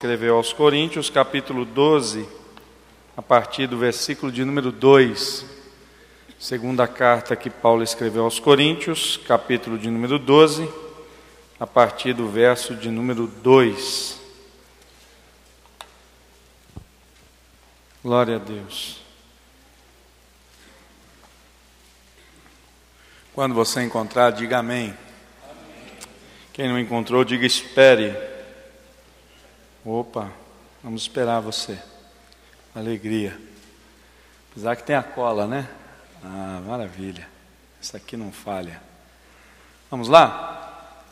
Escreveu 0.00 0.36
aos 0.36 0.52
Coríntios, 0.52 1.10
capítulo 1.10 1.64
12, 1.64 2.24
a 3.16 3.20
partir 3.20 3.66
do 3.66 3.76
versículo 3.76 4.30
de 4.30 4.44
número 4.44 4.70
2. 4.70 5.44
Segunda 6.38 6.86
carta 6.86 7.34
que 7.34 7.50
Paulo 7.50 7.82
escreveu 7.82 8.22
aos 8.22 8.38
Coríntios, 8.38 9.16
capítulo 9.26 9.76
de 9.76 9.90
número 9.90 10.16
12, 10.16 10.72
a 11.58 11.66
partir 11.66 12.12
do 12.12 12.28
verso 12.28 12.76
de 12.76 12.92
número 12.92 13.26
2. 13.26 14.20
Glória 18.00 18.36
a 18.36 18.38
Deus. 18.38 19.00
Quando 23.34 23.52
você 23.52 23.82
encontrar, 23.82 24.30
diga 24.30 24.58
amém. 24.58 24.96
Quem 26.52 26.68
não 26.68 26.78
encontrou, 26.78 27.24
diga 27.24 27.44
espere. 27.44 28.37
Opa, 29.90 30.30
vamos 30.84 31.00
esperar 31.00 31.40
você. 31.40 31.78
Alegria. 32.74 33.34
Apesar 34.50 34.76
que 34.76 34.82
tem 34.82 34.94
a 34.94 35.02
cola, 35.02 35.46
né? 35.46 35.66
Ah, 36.22 36.60
maravilha. 36.66 37.26
Isso 37.80 37.96
aqui 37.96 38.14
não 38.14 38.30
falha. 38.30 38.82
Vamos 39.90 40.06
lá? 40.06 41.06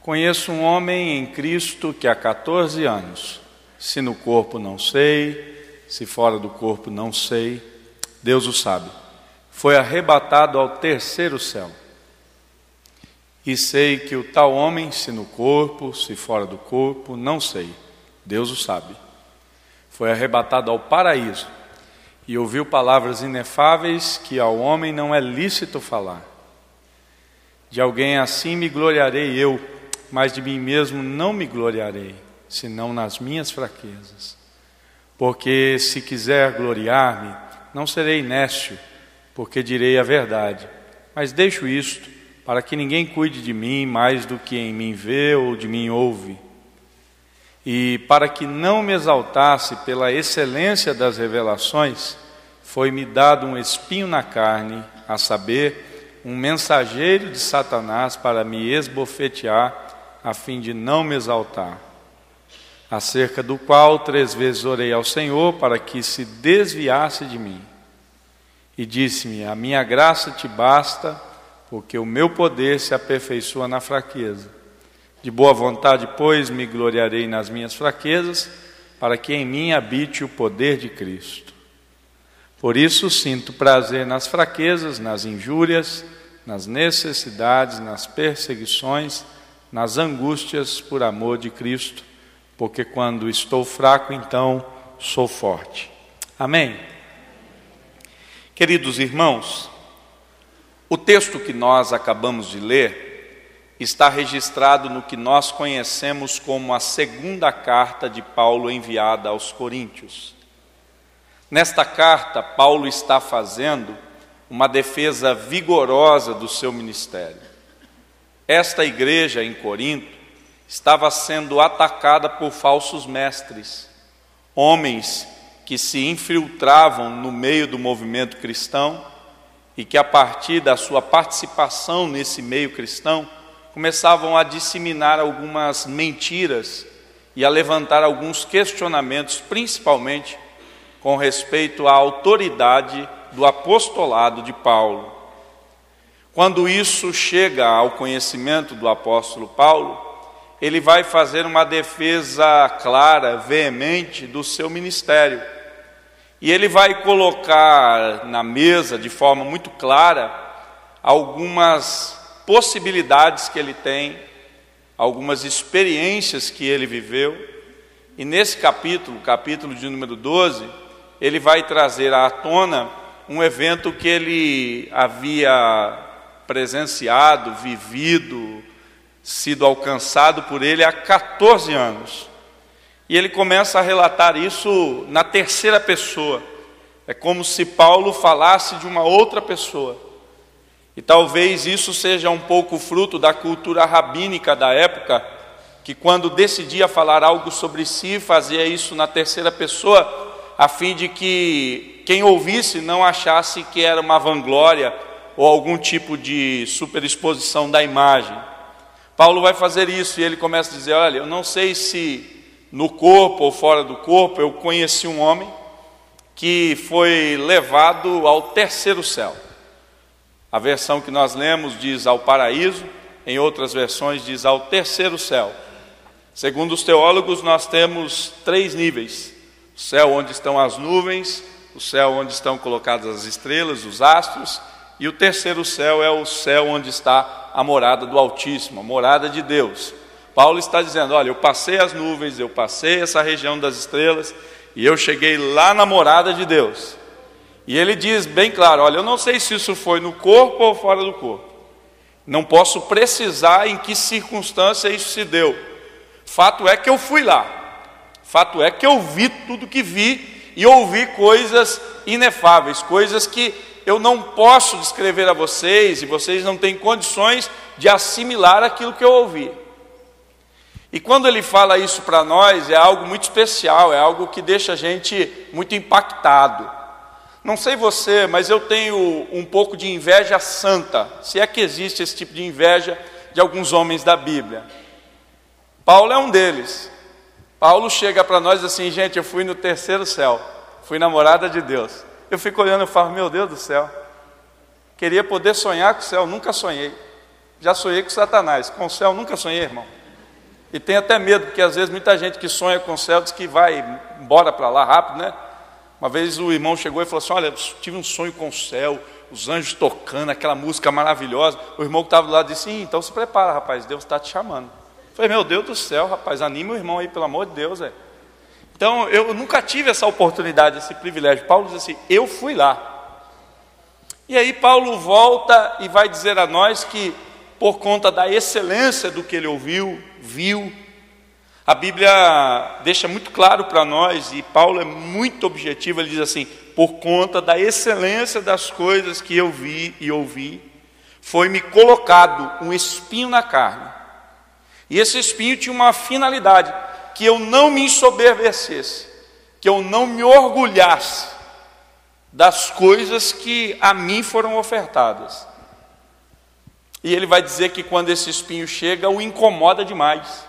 Conheço 0.00 0.52
um 0.52 0.62
homem 0.62 1.18
em 1.18 1.26
Cristo 1.26 1.92
que 1.92 2.06
há 2.06 2.14
14 2.14 2.84
anos, 2.84 3.40
se 3.80 4.00
no 4.00 4.14
corpo 4.14 4.60
não 4.60 4.78
sei, 4.78 5.82
se 5.88 6.06
fora 6.06 6.38
do 6.38 6.50
corpo 6.50 6.92
não 6.92 7.12
sei, 7.12 7.60
Deus 8.22 8.46
o 8.46 8.52
sabe, 8.52 8.88
foi 9.50 9.76
arrebatado 9.76 10.56
ao 10.56 10.76
terceiro 10.76 11.36
céu. 11.36 11.68
E 13.44 13.56
sei 13.56 13.98
que 13.98 14.14
o 14.14 14.22
tal 14.22 14.52
homem, 14.52 14.92
se 14.92 15.10
no 15.10 15.24
corpo, 15.24 15.92
se 15.92 16.14
fora 16.14 16.46
do 16.46 16.58
corpo, 16.58 17.16
não 17.16 17.40
sei 17.40 17.74
Deus 18.28 18.50
o 18.50 18.56
sabe. 18.56 18.94
Foi 19.88 20.12
arrebatado 20.12 20.70
ao 20.70 20.78
paraíso 20.78 21.48
e 22.26 22.36
ouviu 22.36 22.66
palavras 22.66 23.22
inefáveis 23.22 24.20
que 24.22 24.38
ao 24.38 24.58
homem 24.58 24.92
não 24.92 25.14
é 25.14 25.18
lícito 25.18 25.80
falar. 25.80 26.22
De 27.70 27.80
alguém 27.80 28.18
assim 28.18 28.54
me 28.54 28.68
gloriarei 28.68 29.34
eu, 29.38 29.58
mas 30.12 30.30
de 30.30 30.42
mim 30.42 30.60
mesmo 30.60 31.02
não 31.02 31.32
me 31.32 31.46
gloriarei, 31.46 32.14
senão 32.50 32.92
nas 32.92 33.18
minhas 33.18 33.50
fraquezas. 33.50 34.36
Porque 35.16 35.78
se 35.78 36.02
quiser 36.02 36.52
gloriar-me, 36.52 37.34
não 37.72 37.86
serei 37.86 38.22
nécio, 38.22 38.78
porque 39.34 39.62
direi 39.62 39.98
a 39.98 40.02
verdade. 40.02 40.68
Mas 41.14 41.32
deixo 41.32 41.66
isto, 41.66 42.10
para 42.44 42.60
que 42.60 42.76
ninguém 42.76 43.06
cuide 43.06 43.40
de 43.40 43.54
mim 43.54 43.86
mais 43.86 44.26
do 44.26 44.38
que 44.38 44.58
em 44.58 44.72
mim 44.72 44.92
vê 44.92 45.34
ou 45.34 45.56
de 45.56 45.66
mim 45.66 45.88
ouve 45.88 46.47
e 47.70 47.98
para 48.08 48.30
que 48.30 48.46
não 48.46 48.82
me 48.82 48.94
exaltasse 48.94 49.76
pela 49.84 50.10
excelência 50.10 50.94
das 50.94 51.18
revelações, 51.18 52.16
foi-me 52.62 53.04
dado 53.04 53.46
um 53.46 53.58
espinho 53.58 54.06
na 54.06 54.22
carne, 54.22 54.82
a 55.06 55.18
saber, 55.18 56.22
um 56.24 56.34
mensageiro 56.34 57.30
de 57.30 57.38
Satanás 57.38 58.16
para 58.16 58.42
me 58.42 58.72
esbofetear, 58.72 59.76
a 60.24 60.32
fim 60.32 60.62
de 60.62 60.72
não 60.72 61.04
me 61.04 61.14
exaltar. 61.14 61.76
Acerca 62.90 63.42
do 63.42 63.58
qual 63.58 63.98
três 63.98 64.32
vezes 64.32 64.64
orei 64.64 64.90
ao 64.90 65.04
Senhor 65.04 65.52
para 65.56 65.78
que 65.78 66.02
se 66.02 66.24
desviasse 66.24 67.26
de 67.26 67.38
mim. 67.38 67.60
E 68.78 68.86
disse-me: 68.86 69.44
A 69.44 69.54
minha 69.54 69.84
graça 69.84 70.30
te 70.30 70.48
basta, 70.48 71.20
porque 71.68 71.98
o 71.98 72.06
meu 72.06 72.30
poder 72.30 72.80
se 72.80 72.94
aperfeiçoa 72.94 73.68
na 73.68 73.78
fraqueza. 73.78 74.56
De 75.28 75.32
boa 75.32 75.52
vontade, 75.52 76.08
pois, 76.16 76.48
me 76.48 76.64
gloriarei 76.64 77.28
nas 77.28 77.50
minhas 77.50 77.74
fraquezas, 77.74 78.48
para 78.98 79.14
que 79.18 79.34
em 79.34 79.44
mim 79.44 79.72
habite 79.72 80.24
o 80.24 80.28
poder 80.28 80.78
de 80.78 80.88
Cristo. 80.88 81.52
Por 82.58 82.78
isso 82.78 83.10
sinto 83.10 83.52
prazer 83.52 84.06
nas 84.06 84.26
fraquezas, 84.26 84.98
nas 84.98 85.26
injúrias, 85.26 86.02
nas 86.46 86.66
necessidades, 86.66 87.78
nas 87.78 88.06
perseguições, 88.06 89.22
nas 89.70 89.98
angústias 89.98 90.80
por 90.80 91.02
amor 91.02 91.36
de 91.36 91.50
Cristo, 91.50 92.02
porque 92.56 92.82
quando 92.82 93.28
estou 93.28 93.66
fraco, 93.66 94.14
então 94.14 94.64
sou 94.98 95.28
forte. 95.28 95.90
Amém. 96.38 96.74
Queridos 98.54 98.98
irmãos, 98.98 99.68
o 100.88 100.96
texto 100.96 101.38
que 101.38 101.52
nós 101.52 101.92
acabamos 101.92 102.46
de 102.46 102.60
ler 102.60 103.07
está 103.78 104.08
registrado 104.08 104.90
no 104.90 105.02
que 105.02 105.16
nós 105.16 105.52
conhecemos 105.52 106.38
como 106.38 106.74
a 106.74 106.80
segunda 106.80 107.52
carta 107.52 108.10
de 108.10 108.20
Paulo 108.20 108.70
enviada 108.70 109.28
aos 109.28 109.52
Coríntios. 109.52 110.34
Nesta 111.50 111.84
carta, 111.84 112.42
Paulo 112.42 112.86
está 112.86 113.20
fazendo 113.20 113.96
uma 114.50 114.66
defesa 114.66 115.34
vigorosa 115.34 116.34
do 116.34 116.48
seu 116.48 116.72
ministério. 116.72 117.40
Esta 118.46 118.84
igreja 118.84 119.44
em 119.44 119.54
Corinto 119.54 120.18
estava 120.66 121.10
sendo 121.10 121.60
atacada 121.60 122.28
por 122.28 122.50
falsos 122.50 123.06
mestres, 123.06 123.88
homens 124.54 125.26
que 125.64 125.78
se 125.78 126.06
infiltravam 126.06 127.10
no 127.10 127.30
meio 127.30 127.66
do 127.66 127.78
movimento 127.78 128.38
cristão 128.38 129.04
e 129.76 129.84
que, 129.84 129.96
a 129.96 130.04
partir 130.04 130.60
da 130.60 130.76
sua 130.76 131.00
participação 131.00 132.08
nesse 132.08 132.42
meio 132.42 132.72
cristão, 132.72 133.28
começavam 133.78 134.36
a 134.36 134.42
disseminar 134.42 135.20
algumas 135.20 135.86
mentiras 135.86 136.84
e 137.36 137.44
a 137.44 137.48
levantar 137.48 138.02
alguns 138.02 138.44
questionamentos, 138.44 139.40
principalmente 139.40 140.36
com 141.00 141.14
respeito 141.14 141.86
à 141.86 141.92
autoridade 141.92 143.08
do 143.30 143.46
apostolado 143.46 144.42
de 144.42 144.52
Paulo. 144.52 145.12
Quando 146.34 146.68
isso 146.68 147.14
chega 147.14 147.68
ao 147.68 147.92
conhecimento 147.92 148.74
do 148.74 148.88
apóstolo 148.88 149.46
Paulo, 149.46 149.96
ele 150.60 150.80
vai 150.80 151.04
fazer 151.04 151.46
uma 151.46 151.62
defesa 151.62 152.68
clara, 152.82 153.36
veemente 153.36 154.26
do 154.26 154.42
seu 154.42 154.68
ministério. 154.68 155.40
E 156.40 156.50
ele 156.50 156.66
vai 156.66 157.00
colocar 157.02 158.24
na 158.24 158.42
mesa 158.42 158.98
de 158.98 159.08
forma 159.08 159.44
muito 159.44 159.70
clara 159.70 160.34
algumas 161.00 162.17
possibilidades 162.48 163.50
que 163.50 163.58
ele 163.58 163.74
tem, 163.74 164.18
algumas 164.96 165.44
experiências 165.44 166.48
que 166.48 166.66
ele 166.66 166.86
viveu. 166.86 167.36
E 168.16 168.24
nesse 168.24 168.56
capítulo, 168.56 169.20
capítulo 169.20 169.74
de 169.74 169.86
número 169.86 170.16
12, 170.16 170.66
ele 171.20 171.38
vai 171.38 171.66
trazer 171.66 172.14
à 172.14 172.30
tona 172.30 172.88
um 173.28 173.42
evento 173.42 173.92
que 173.92 174.08
ele 174.08 174.88
havia 174.92 175.94
presenciado, 176.46 177.54
vivido, 177.56 178.64
sido 179.22 179.66
alcançado 179.66 180.44
por 180.44 180.62
ele 180.62 180.82
há 180.82 180.90
14 180.90 181.74
anos. 181.74 182.30
E 183.10 183.16
ele 183.18 183.28
começa 183.28 183.78
a 183.78 183.82
relatar 183.82 184.38
isso 184.38 185.04
na 185.10 185.22
terceira 185.22 185.78
pessoa. 185.78 186.42
É 187.06 187.12
como 187.12 187.44
se 187.44 187.66
Paulo 187.66 188.10
falasse 188.10 188.76
de 188.76 188.86
uma 188.86 189.02
outra 189.02 189.42
pessoa. 189.42 190.07
E 190.98 191.00
talvez 191.00 191.64
isso 191.64 191.94
seja 191.94 192.28
um 192.28 192.40
pouco 192.40 192.76
fruto 192.76 193.20
da 193.20 193.32
cultura 193.32 193.84
rabínica 193.84 194.56
da 194.56 194.74
época, 194.74 195.24
que 195.84 195.94
quando 195.94 196.28
decidia 196.28 196.88
falar 196.88 197.22
algo 197.22 197.52
sobre 197.52 197.86
si, 197.86 198.18
fazia 198.18 198.66
isso 198.66 198.96
na 198.96 199.06
terceira 199.06 199.52
pessoa, 199.52 200.34
a 200.58 200.66
fim 200.66 200.96
de 200.96 201.08
que 201.08 202.02
quem 202.04 202.24
ouvisse 202.24 202.80
não 202.80 203.04
achasse 203.04 203.62
que 203.72 203.84
era 203.84 204.00
uma 204.00 204.18
vanglória 204.18 204.92
ou 205.36 205.46
algum 205.46 205.78
tipo 205.78 206.18
de 206.18 206.66
superexposição 206.66 207.70
da 207.70 207.80
imagem. 207.80 208.36
Paulo 209.16 209.40
vai 209.40 209.54
fazer 209.54 209.88
isso 209.88 210.20
e 210.20 210.24
ele 210.24 210.36
começa 210.36 210.72
a 210.72 210.74
dizer: 210.78 210.94
Olha, 210.94 211.18
eu 211.18 211.26
não 211.26 211.44
sei 211.44 211.76
se 211.76 212.28
no 212.72 212.88
corpo 212.88 213.44
ou 213.44 213.52
fora 213.52 213.84
do 213.84 213.98
corpo 213.98 214.40
eu 214.40 214.50
conheci 214.50 215.06
um 215.06 215.20
homem 215.20 215.48
que 216.34 216.76
foi 216.88 217.36
levado 217.36 218.26
ao 218.26 218.42
terceiro 218.50 219.04
céu. 219.04 219.36
A 220.50 220.58
versão 220.58 221.00
que 221.00 221.10
nós 221.10 221.34
lemos 221.34 221.78
diz 221.78 222.06
ao 222.06 222.18
paraíso, 222.18 222.84
em 223.26 223.38
outras 223.38 223.74
versões 223.74 224.24
diz 224.24 224.46
ao 224.46 224.60
terceiro 224.60 225.18
céu. 225.18 225.52
Segundo 226.34 226.72
os 226.72 226.82
teólogos, 226.82 227.42
nós 227.42 227.66
temos 227.66 228.32
três 228.44 228.74
níveis: 228.74 229.34
o 229.76 229.80
céu 229.80 230.12
onde 230.12 230.32
estão 230.32 230.58
as 230.58 230.78
nuvens, 230.78 231.44
o 231.74 231.80
céu 231.80 232.12
onde 232.12 232.32
estão 232.32 232.56
colocadas 232.56 233.14
as 233.14 233.24
estrelas, 233.24 233.84
os 233.84 234.00
astros, 234.00 234.60
e 234.98 235.06
o 235.06 235.12
terceiro 235.12 235.64
céu 235.64 236.02
é 236.02 236.10
o 236.10 236.24
céu 236.24 236.66
onde 236.66 236.88
está 236.88 237.50
a 237.52 237.62
morada 237.62 238.06
do 238.06 238.18
Altíssimo, 238.18 238.80
a 238.80 238.82
morada 238.82 239.28
de 239.28 239.42
Deus. 239.42 239.92
Paulo 240.34 240.58
está 240.58 240.80
dizendo: 240.80 241.12
Olha, 241.12 241.28
eu 241.28 241.34
passei 241.34 241.78
as 241.78 241.92
nuvens, 241.92 242.38
eu 242.38 242.48
passei 242.48 243.02
essa 243.02 243.20
região 243.20 243.58
das 243.58 243.76
estrelas, 243.76 244.34
e 244.74 244.86
eu 244.86 244.96
cheguei 244.96 245.36
lá 245.36 245.74
na 245.74 245.84
morada 245.84 246.32
de 246.32 246.46
Deus. 246.46 246.96
E 247.68 247.76
ele 247.76 247.94
diz 247.94 248.24
bem 248.24 248.50
claro: 248.50 248.82
olha, 248.82 248.96
eu 248.96 249.02
não 249.02 249.18
sei 249.18 249.38
se 249.38 249.54
isso 249.54 249.76
foi 249.76 250.00
no 250.00 250.10
corpo 250.14 250.64
ou 250.64 250.74
fora 250.74 251.04
do 251.04 251.12
corpo. 251.12 251.44
Não 252.26 252.42
posso 252.42 252.80
precisar 252.80 253.68
em 253.68 253.76
que 253.76 253.94
circunstância 253.94 254.88
isso 254.88 255.10
se 255.10 255.22
deu. 255.22 255.54
Fato 256.24 256.66
é 256.66 256.78
que 256.78 256.88
eu 256.88 256.96
fui 256.96 257.22
lá. 257.22 257.46
Fato 258.22 258.62
é 258.62 258.70
que 258.70 258.86
eu 258.86 258.98
vi 259.02 259.28
tudo 259.28 259.66
que 259.66 259.82
vi 259.82 260.52
e 260.56 260.66
ouvi 260.66 261.08
coisas 261.08 261.78
inefáveis, 262.06 262.82
coisas 262.82 263.26
que 263.26 263.54
eu 263.84 263.98
não 263.98 264.22
posso 264.22 264.78
descrever 264.78 265.28
a 265.28 265.34
vocês 265.34 266.02
e 266.02 266.06
vocês 266.06 266.42
não 266.42 266.56
têm 266.56 266.74
condições 266.74 267.50
de 267.76 267.86
assimilar 267.86 268.62
aquilo 268.62 268.94
que 268.94 269.04
eu 269.04 269.12
ouvi. 269.12 269.50
E 270.90 270.98
quando 270.98 271.28
ele 271.28 271.42
fala 271.42 271.76
isso 271.76 272.00
para 272.00 272.24
nós, 272.24 272.70
é 272.70 272.76
algo 272.76 273.06
muito 273.06 273.24
especial, 273.24 273.92
é 273.92 273.98
algo 273.98 274.28
que 274.28 274.40
deixa 274.40 274.72
a 274.72 274.76
gente 274.76 275.30
muito 275.52 275.74
impactado. 275.74 276.77
Não 277.48 277.56
sei 277.56 277.76
você, 277.76 278.26
mas 278.26 278.50
eu 278.50 278.60
tenho 278.60 279.26
um 279.32 279.42
pouco 279.42 279.74
de 279.74 279.88
inveja 279.90 280.38
santa, 280.38 281.08
se 281.22 281.40
é 281.40 281.46
que 281.46 281.62
existe 281.62 282.02
esse 282.02 282.14
tipo 282.14 282.34
de 282.34 282.44
inveja 282.44 282.98
de 283.32 283.40
alguns 283.40 283.72
homens 283.72 284.04
da 284.04 284.18
Bíblia. 284.18 284.64
Paulo 285.82 286.12
é 286.12 286.18
um 286.18 286.28
deles. 286.28 286.90
Paulo 287.58 287.88
chega 287.88 288.22
para 288.22 288.38
nós 288.38 288.62
assim, 288.62 288.90
gente, 288.90 289.16
eu 289.16 289.24
fui 289.24 289.44
no 289.44 289.54
terceiro 289.54 290.04
céu, 290.04 290.38
fui 290.82 290.98
namorada 290.98 291.48
de 291.48 291.62
Deus. 291.62 292.04
Eu 292.30 292.38
fico 292.38 292.60
olhando 292.60 292.84
e 292.84 292.86
falo, 292.86 293.12
meu 293.12 293.30
Deus 293.30 293.48
do 293.48 293.56
céu, 293.56 293.88
queria 294.98 295.24
poder 295.24 295.54
sonhar 295.54 295.94
com 295.94 296.00
o 296.00 296.04
céu, 296.04 296.26
nunca 296.26 296.52
sonhei. 296.52 296.94
Já 297.62 297.72
sonhei 297.72 298.02
com 298.02 298.10
Satanás, 298.10 298.68
com 298.68 298.84
o 298.84 298.90
céu 298.90 299.14
nunca 299.14 299.38
sonhei, 299.38 299.62
irmão. 299.62 299.86
E 300.70 300.78
tem 300.78 300.98
até 300.98 301.18
medo, 301.18 301.46
porque 301.46 301.62
às 301.62 301.76
vezes 301.76 301.88
muita 301.88 302.18
gente 302.18 302.38
que 302.38 302.46
sonha 302.46 302.78
com 302.78 302.92
o 302.92 302.98
céu 302.98 303.22
diz 303.22 303.32
que 303.32 303.46
vai 303.46 303.82
embora 304.20 304.52
para 304.52 304.68
lá 304.68 304.84
rápido, 304.84 305.20
né? 305.20 305.32
Uma 306.00 306.08
vez 306.08 306.38
o 306.38 306.52
irmão 306.52 306.76
chegou 306.76 307.02
e 307.02 307.04
falou 307.04 307.18
assim: 307.18 307.32
Olha, 307.32 307.52
tive 307.80 307.96
um 307.96 308.04
sonho 308.04 308.32
com 308.32 308.48
o 308.48 308.52
céu, 308.52 308.98
os 309.30 309.48
anjos 309.48 309.74
tocando, 309.74 310.30
aquela 310.30 310.54
música 310.54 310.92
maravilhosa. 310.92 311.58
O 311.76 311.82
irmão 311.82 312.02
que 312.02 312.06
estava 312.06 312.26
do 312.26 312.32
lado 312.32 312.48
disse: 312.48 312.70
Então 312.70 313.02
se 313.02 313.12
prepara, 313.12 313.52
rapaz, 313.52 313.84
Deus 313.84 314.04
está 314.04 314.18
te 314.18 314.30
chamando. 314.30 314.66
Eu 314.66 315.16
falei: 315.16 315.28
Meu 315.28 315.42
Deus 315.42 315.66
do 315.66 315.74
céu, 315.74 316.06
rapaz, 316.06 316.40
anime 316.40 316.72
o 316.72 316.76
irmão 316.76 316.98
aí, 316.98 317.08
pelo 317.08 317.24
amor 317.24 317.46
de 317.46 317.52
Deus. 317.52 317.80
É. 317.80 317.92
Então 318.76 319.08
eu 319.08 319.34
nunca 319.34 319.60
tive 319.60 319.90
essa 319.90 320.06
oportunidade, 320.06 320.78
esse 320.78 320.94
privilégio. 320.94 321.46
Paulo 321.46 321.66
diz 321.66 321.74
assim: 321.74 321.96
Eu 322.08 322.26
fui 322.28 322.54
lá. 322.54 322.94
E 324.28 324.36
aí 324.36 324.52
Paulo 324.52 324.98
volta 324.98 325.78
e 325.80 325.88
vai 325.88 326.08
dizer 326.08 326.38
a 326.38 326.46
nós 326.46 326.84
que, 326.84 327.14
por 327.58 327.78
conta 327.78 328.12
da 328.12 328.28
excelência 328.28 329.10
do 329.10 329.24
que 329.24 329.34
ele 329.34 329.46
ouviu, 329.46 330.00
viu, 330.20 330.70
a 331.68 331.74
Bíblia 331.74 332.80
deixa 332.82 333.06
muito 333.06 333.30
claro 333.30 333.66
para 333.66 333.84
nós, 333.84 334.32
e 334.32 334.40
Paulo 334.40 334.80
é 334.80 334.86
muito 334.86 335.46
objetivo, 335.46 336.00
ele 336.00 336.08
diz 336.08 336.18
assim: 336.18 336.46
por 336.74 336.94
conta 336.94 337.42
da 337.42 337.58
excelência 337.58 338.40
das 338.40 338.70
coisas 338.70 339.20
que 339.20 339.36
eu 339.36 339.50
vi 339.50 339.94
e 340.00 340.10
ouvi, 340.10 340.62
foi-me 341.20 341.60
colocado 341.60 342.64
um 342.64 342.72
espinho 342.72 343.28
na 343.28 343.42
carne. 343.42 343.86
E 344.88 344.98
esse 344.98 345.18
espinho 345.18 345.58
tinha 345.58 345.70
uma 345.70 345.92
finalidade: 345.92 346.72
que 347.14 347.26
eu 347.26 347.38
não 347.38 347.70
me 347.70 347.82
ensoberbecesse, 347.82 349.06
que 349.60 349.68
eu 349.68 349.82
não 349.82 350.06
me 350.06 350.24
orgulhasse 350.24 351.28
das 352.32 352.70
coisas 352.70 353.30
que 353.30 353.76
a 353.78 353.92
mim 353.92 354.22
foram 354.22 354.56
ofertadas. 354.56 355.46
E 357.04 357.14
ele 357.14 357.26
vai 357.26 357.42
dizer 357.42 357.72
que 357.72 357.82
quando 357.82 358.08
esse 358.08 358.30
espinho 358.30 358.66
chega, 358.66 359.10
o 359.10 359.20
incomoda 359.20 359.84
demais. 359.84 360.47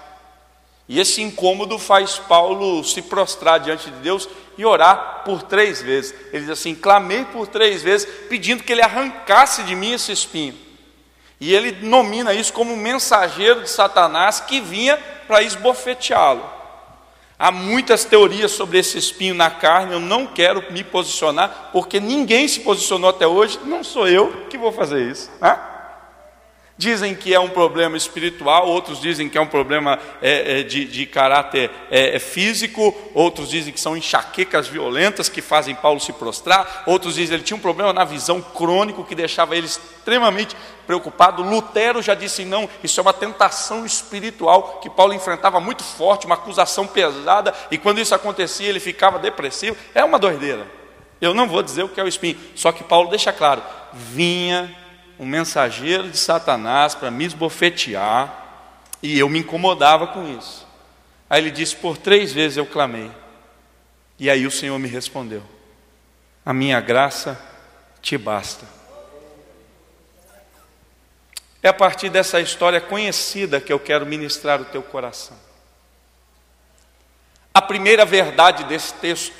E 0.89 0.99
esse 0.99 1.21
incômodo 1.21 1.77
faz 1.77 2.17
Paulo 2.17 2.83
se 2.83 3.03
prostrar 3.03 3.59
diante 3.59 3.91
de 3.91 3.97
Deus 3.97 4.27
e 4.57 4.65
orar 4.65 5.21
por 5.23 5.43
três 5.43 5.83
vezes. 5.83 6.15
Ele 6.33 6.41
diz 6.41 6.49
assim: 6.49 6.73
clamei 6.73 7.23
por 7.25 7.45
três 7.45 7.83
vezes, 7.83 8.07
pedindo 8.27 8.63
que 8.63 8.73
ele 8.73 8.81
arrancasse 8.81 9.61
de 9.61 9.75
mim 9.75 9.93
esse 9.93 10.11
espinho. 10.11 10.55
E 11.39 11.53
ele 11.53 11.87
nomina 11.87 12.33
isso 12.33 12.51
como 12.51 12.75
mensageiro 12.75 13.61
de 13.61 13.69
Satanás 13.69 14.39
que 14.39 14.59
vinha 14.59 14.97
para 15.27 15.43
esbofeteá-lo. 15.43 16.43
Há 17.37 17.51
muitas 17.51 18.03
teorias 18.03 18.51
sobre 18.51 18.79
esse 18.79 18.97
espinho 18.97 19.35
na 19.35 19.49
carne, 19.49 19.93
eu 19.93 19.99
não 19.99 20.25
quero 20.25 20.73
me 20.73 20.83
posicionar, 20.83 21.69
porque 21.71 21.99
ninguém 21.99 22.47
se 22.47 22.61
posicionou 22.61 23.11
até 23.11 23.27
hoje, 23.27 23.59
não 23.63 23.83
sou 23.83 24.07
eu 24.07 24.47
que 24.49 24.57
vou 24.57 24.71
fazer 24.71 25.09
isso. 25.09 25.31
Né? 25.39 25.57
Dizem 26.79 27.13
que 27.13 27.33
é 27.33 27.39
um 27.41 27.49
problema 27.49 27.97
espiritual, 27.97 28.65
outros 28.65 29.01
dizem 29.01 29.27
que 29.27 29.37
é 29.37 29.41
um 29.41 29.45
problema 29.45 29.99
é, 30.21 30.61
é, 30.61 30.63
de, 30.63 30.85
de, 30.85 31.05
caráter 31.05 31.69
é, 31.91 32.15
é, 32.15 32.19
físico, 32.19 32.95
outros 33.13 33.49
dizem 33.49 33.73
que 33.73 33.81
são 33.81 33.97
enxaquecas 33.97 34.69
violentas 34.69 35.27
que 35.27 35.41
fazem 35.41 35.75
Paulo 35.75 35.99
se 35.99 36.13
prostrar, 36.13 36.85
outros 36.87 37.15
dizem 37.15 37.27
que 37.27 37.33
ele 37.33 37.43
tinha 37.43 37.57
um 37.57 37.59
problema 37.59 37.91
na 37.91 38.05
visão 38.05 38.41
crônico 38.41 39.03
que 39.03 39.13
deixava 39.13 39.57
ele 39.57 39.65
extremamente 39.65 40.55
preocupado. 40.87 41.43
Lutero 41.43 42.01
já 42.01 42.15
disse: 42.15 42.45
não, 42.45 42.69
isso 42.81 42.97
é 42.97 43.03
uma 43.03 43.11
tentação 43.11 43.85
espiritual 43.85 44.79
que 44.81 44.89
Paulo 44.89 45.13
enfrentava 45.13 45.59
muito 45.59 45.83
forte, 45.83 46.25
uma 46.25 46.35
acusação 46.35 46.87
pesada, 46.87 47.53
e 47.69 47.77
quando 47.77 47.99
isso 47.99 48.15
acontecia 48.15 48.69
ele 48.69 48.79
ficava 48.79 49.19
depressivo. 49.19 49.75
É 49.93 50.01
uma 50.01 50.17
doideira. 50.17 50.65
Eu 51.19 51.33
não 51.33 51.45
vou 51.45 51.61
dizer 51.61 51.83
o 51.83 51.89
que 51.89 51.99
é 51.99 52.03
o 52.05 52.07
espinho, 52.07 52.37
só 52.55 52.71
que 52.71 52.85
Paulo 52.85 53.09
deixa 53.09 53.33
claro: 53.33 53.61
vinha 53.91 54.78
um 55.19 55.25
mensageiro 55.25 56.09
de 56.09 56.17
Satanás 56.17 56.95
para 56.95 57.11
me 57.11 57.25
esbofetear, 57.25 58.47
e 59.03 59.19
eu 59.19 59.27
me 59.27 59.39
incomodava 59.39 60.07
com 60.07 60.25
isso. 60.37 60.65
Aí 61.29 61.41
ele 61.41 61.51
disse: 61.51 61.75
Por 61.75 61.97
três 61.97 62.31
vezes 62.31 62.57
eu 62.57 62.65
clamei, 62.65 63.11
e 64.17 64.29
aí 64.29 64.47
o 64.47 64.51
Senhor 64.51 64.79
me 64.79 64.87
respondeu: 64.87 65.43
A 66.45 66.53
minha 66.53 66.79
graça 66.79 67.39
te 68.01 68.17
basta. 68.17 68.65
É 71.61 71.67
a 71.67 71.73
partir 71.73 72.09
dessa 72.09 72.39
história 72.39 72.79
conhecida 72.79 73.59
que 73.59 73.73
eu 73.73 73.79
quero 73.79 74.05
ministrar 74.05 74.61
o 74.61 74.65
teu 74.65 74.81
coração. 74.81 75.37
A 77.53 77.61
primeira 77.61 78.05
verdade 78.05 78.63
desse 78.63 78.93
texto 78.93 79.35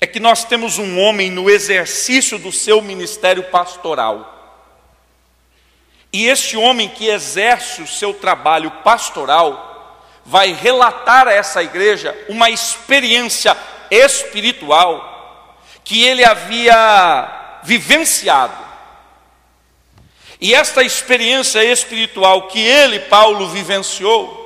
é 0.00 0.06
que 0.06 0.18
nós 0.18 0.44
temos 0.44 0.78
um 0.78 0.98
homem 0.98 1.30
no 1.30 1.48
exercício 1.48 2.36
do 2.36 2.50
seu 2.50 2.82
ministério 2.82 3.44
pastoral 3.44 4.35
e 6.16 6.28
este 6.28 6.56
homem 6.56 6.88
que 6.88 7.08
exerce 7.08 7.82
o 7.82 7.86
seu 7.86 8.14
trabalho 8.14 8.70
pastoral 8.82 10.00
vai 10.24 10.50
relatar 10.54 11.28
a 11.28 11.32
essa 11.34 11.62
igreja 11.62 12.16
uma 12.26 12.48
experiência 12.48 13.54
espiritual 13.90 15.60
que 15.84 16.02
ele 16.06 16.24
havia 16.24 17.60
vivenciado. 17.62 18.56
E 20.40 20.54
esta 20.54 20.82
experiência 20.82 21.62
espiritual 21.62 22.48
que 22.48 22.60
ele, 22.60 22.98
Paulo, 23.00 23.50
vivenciou, 23.50 24.42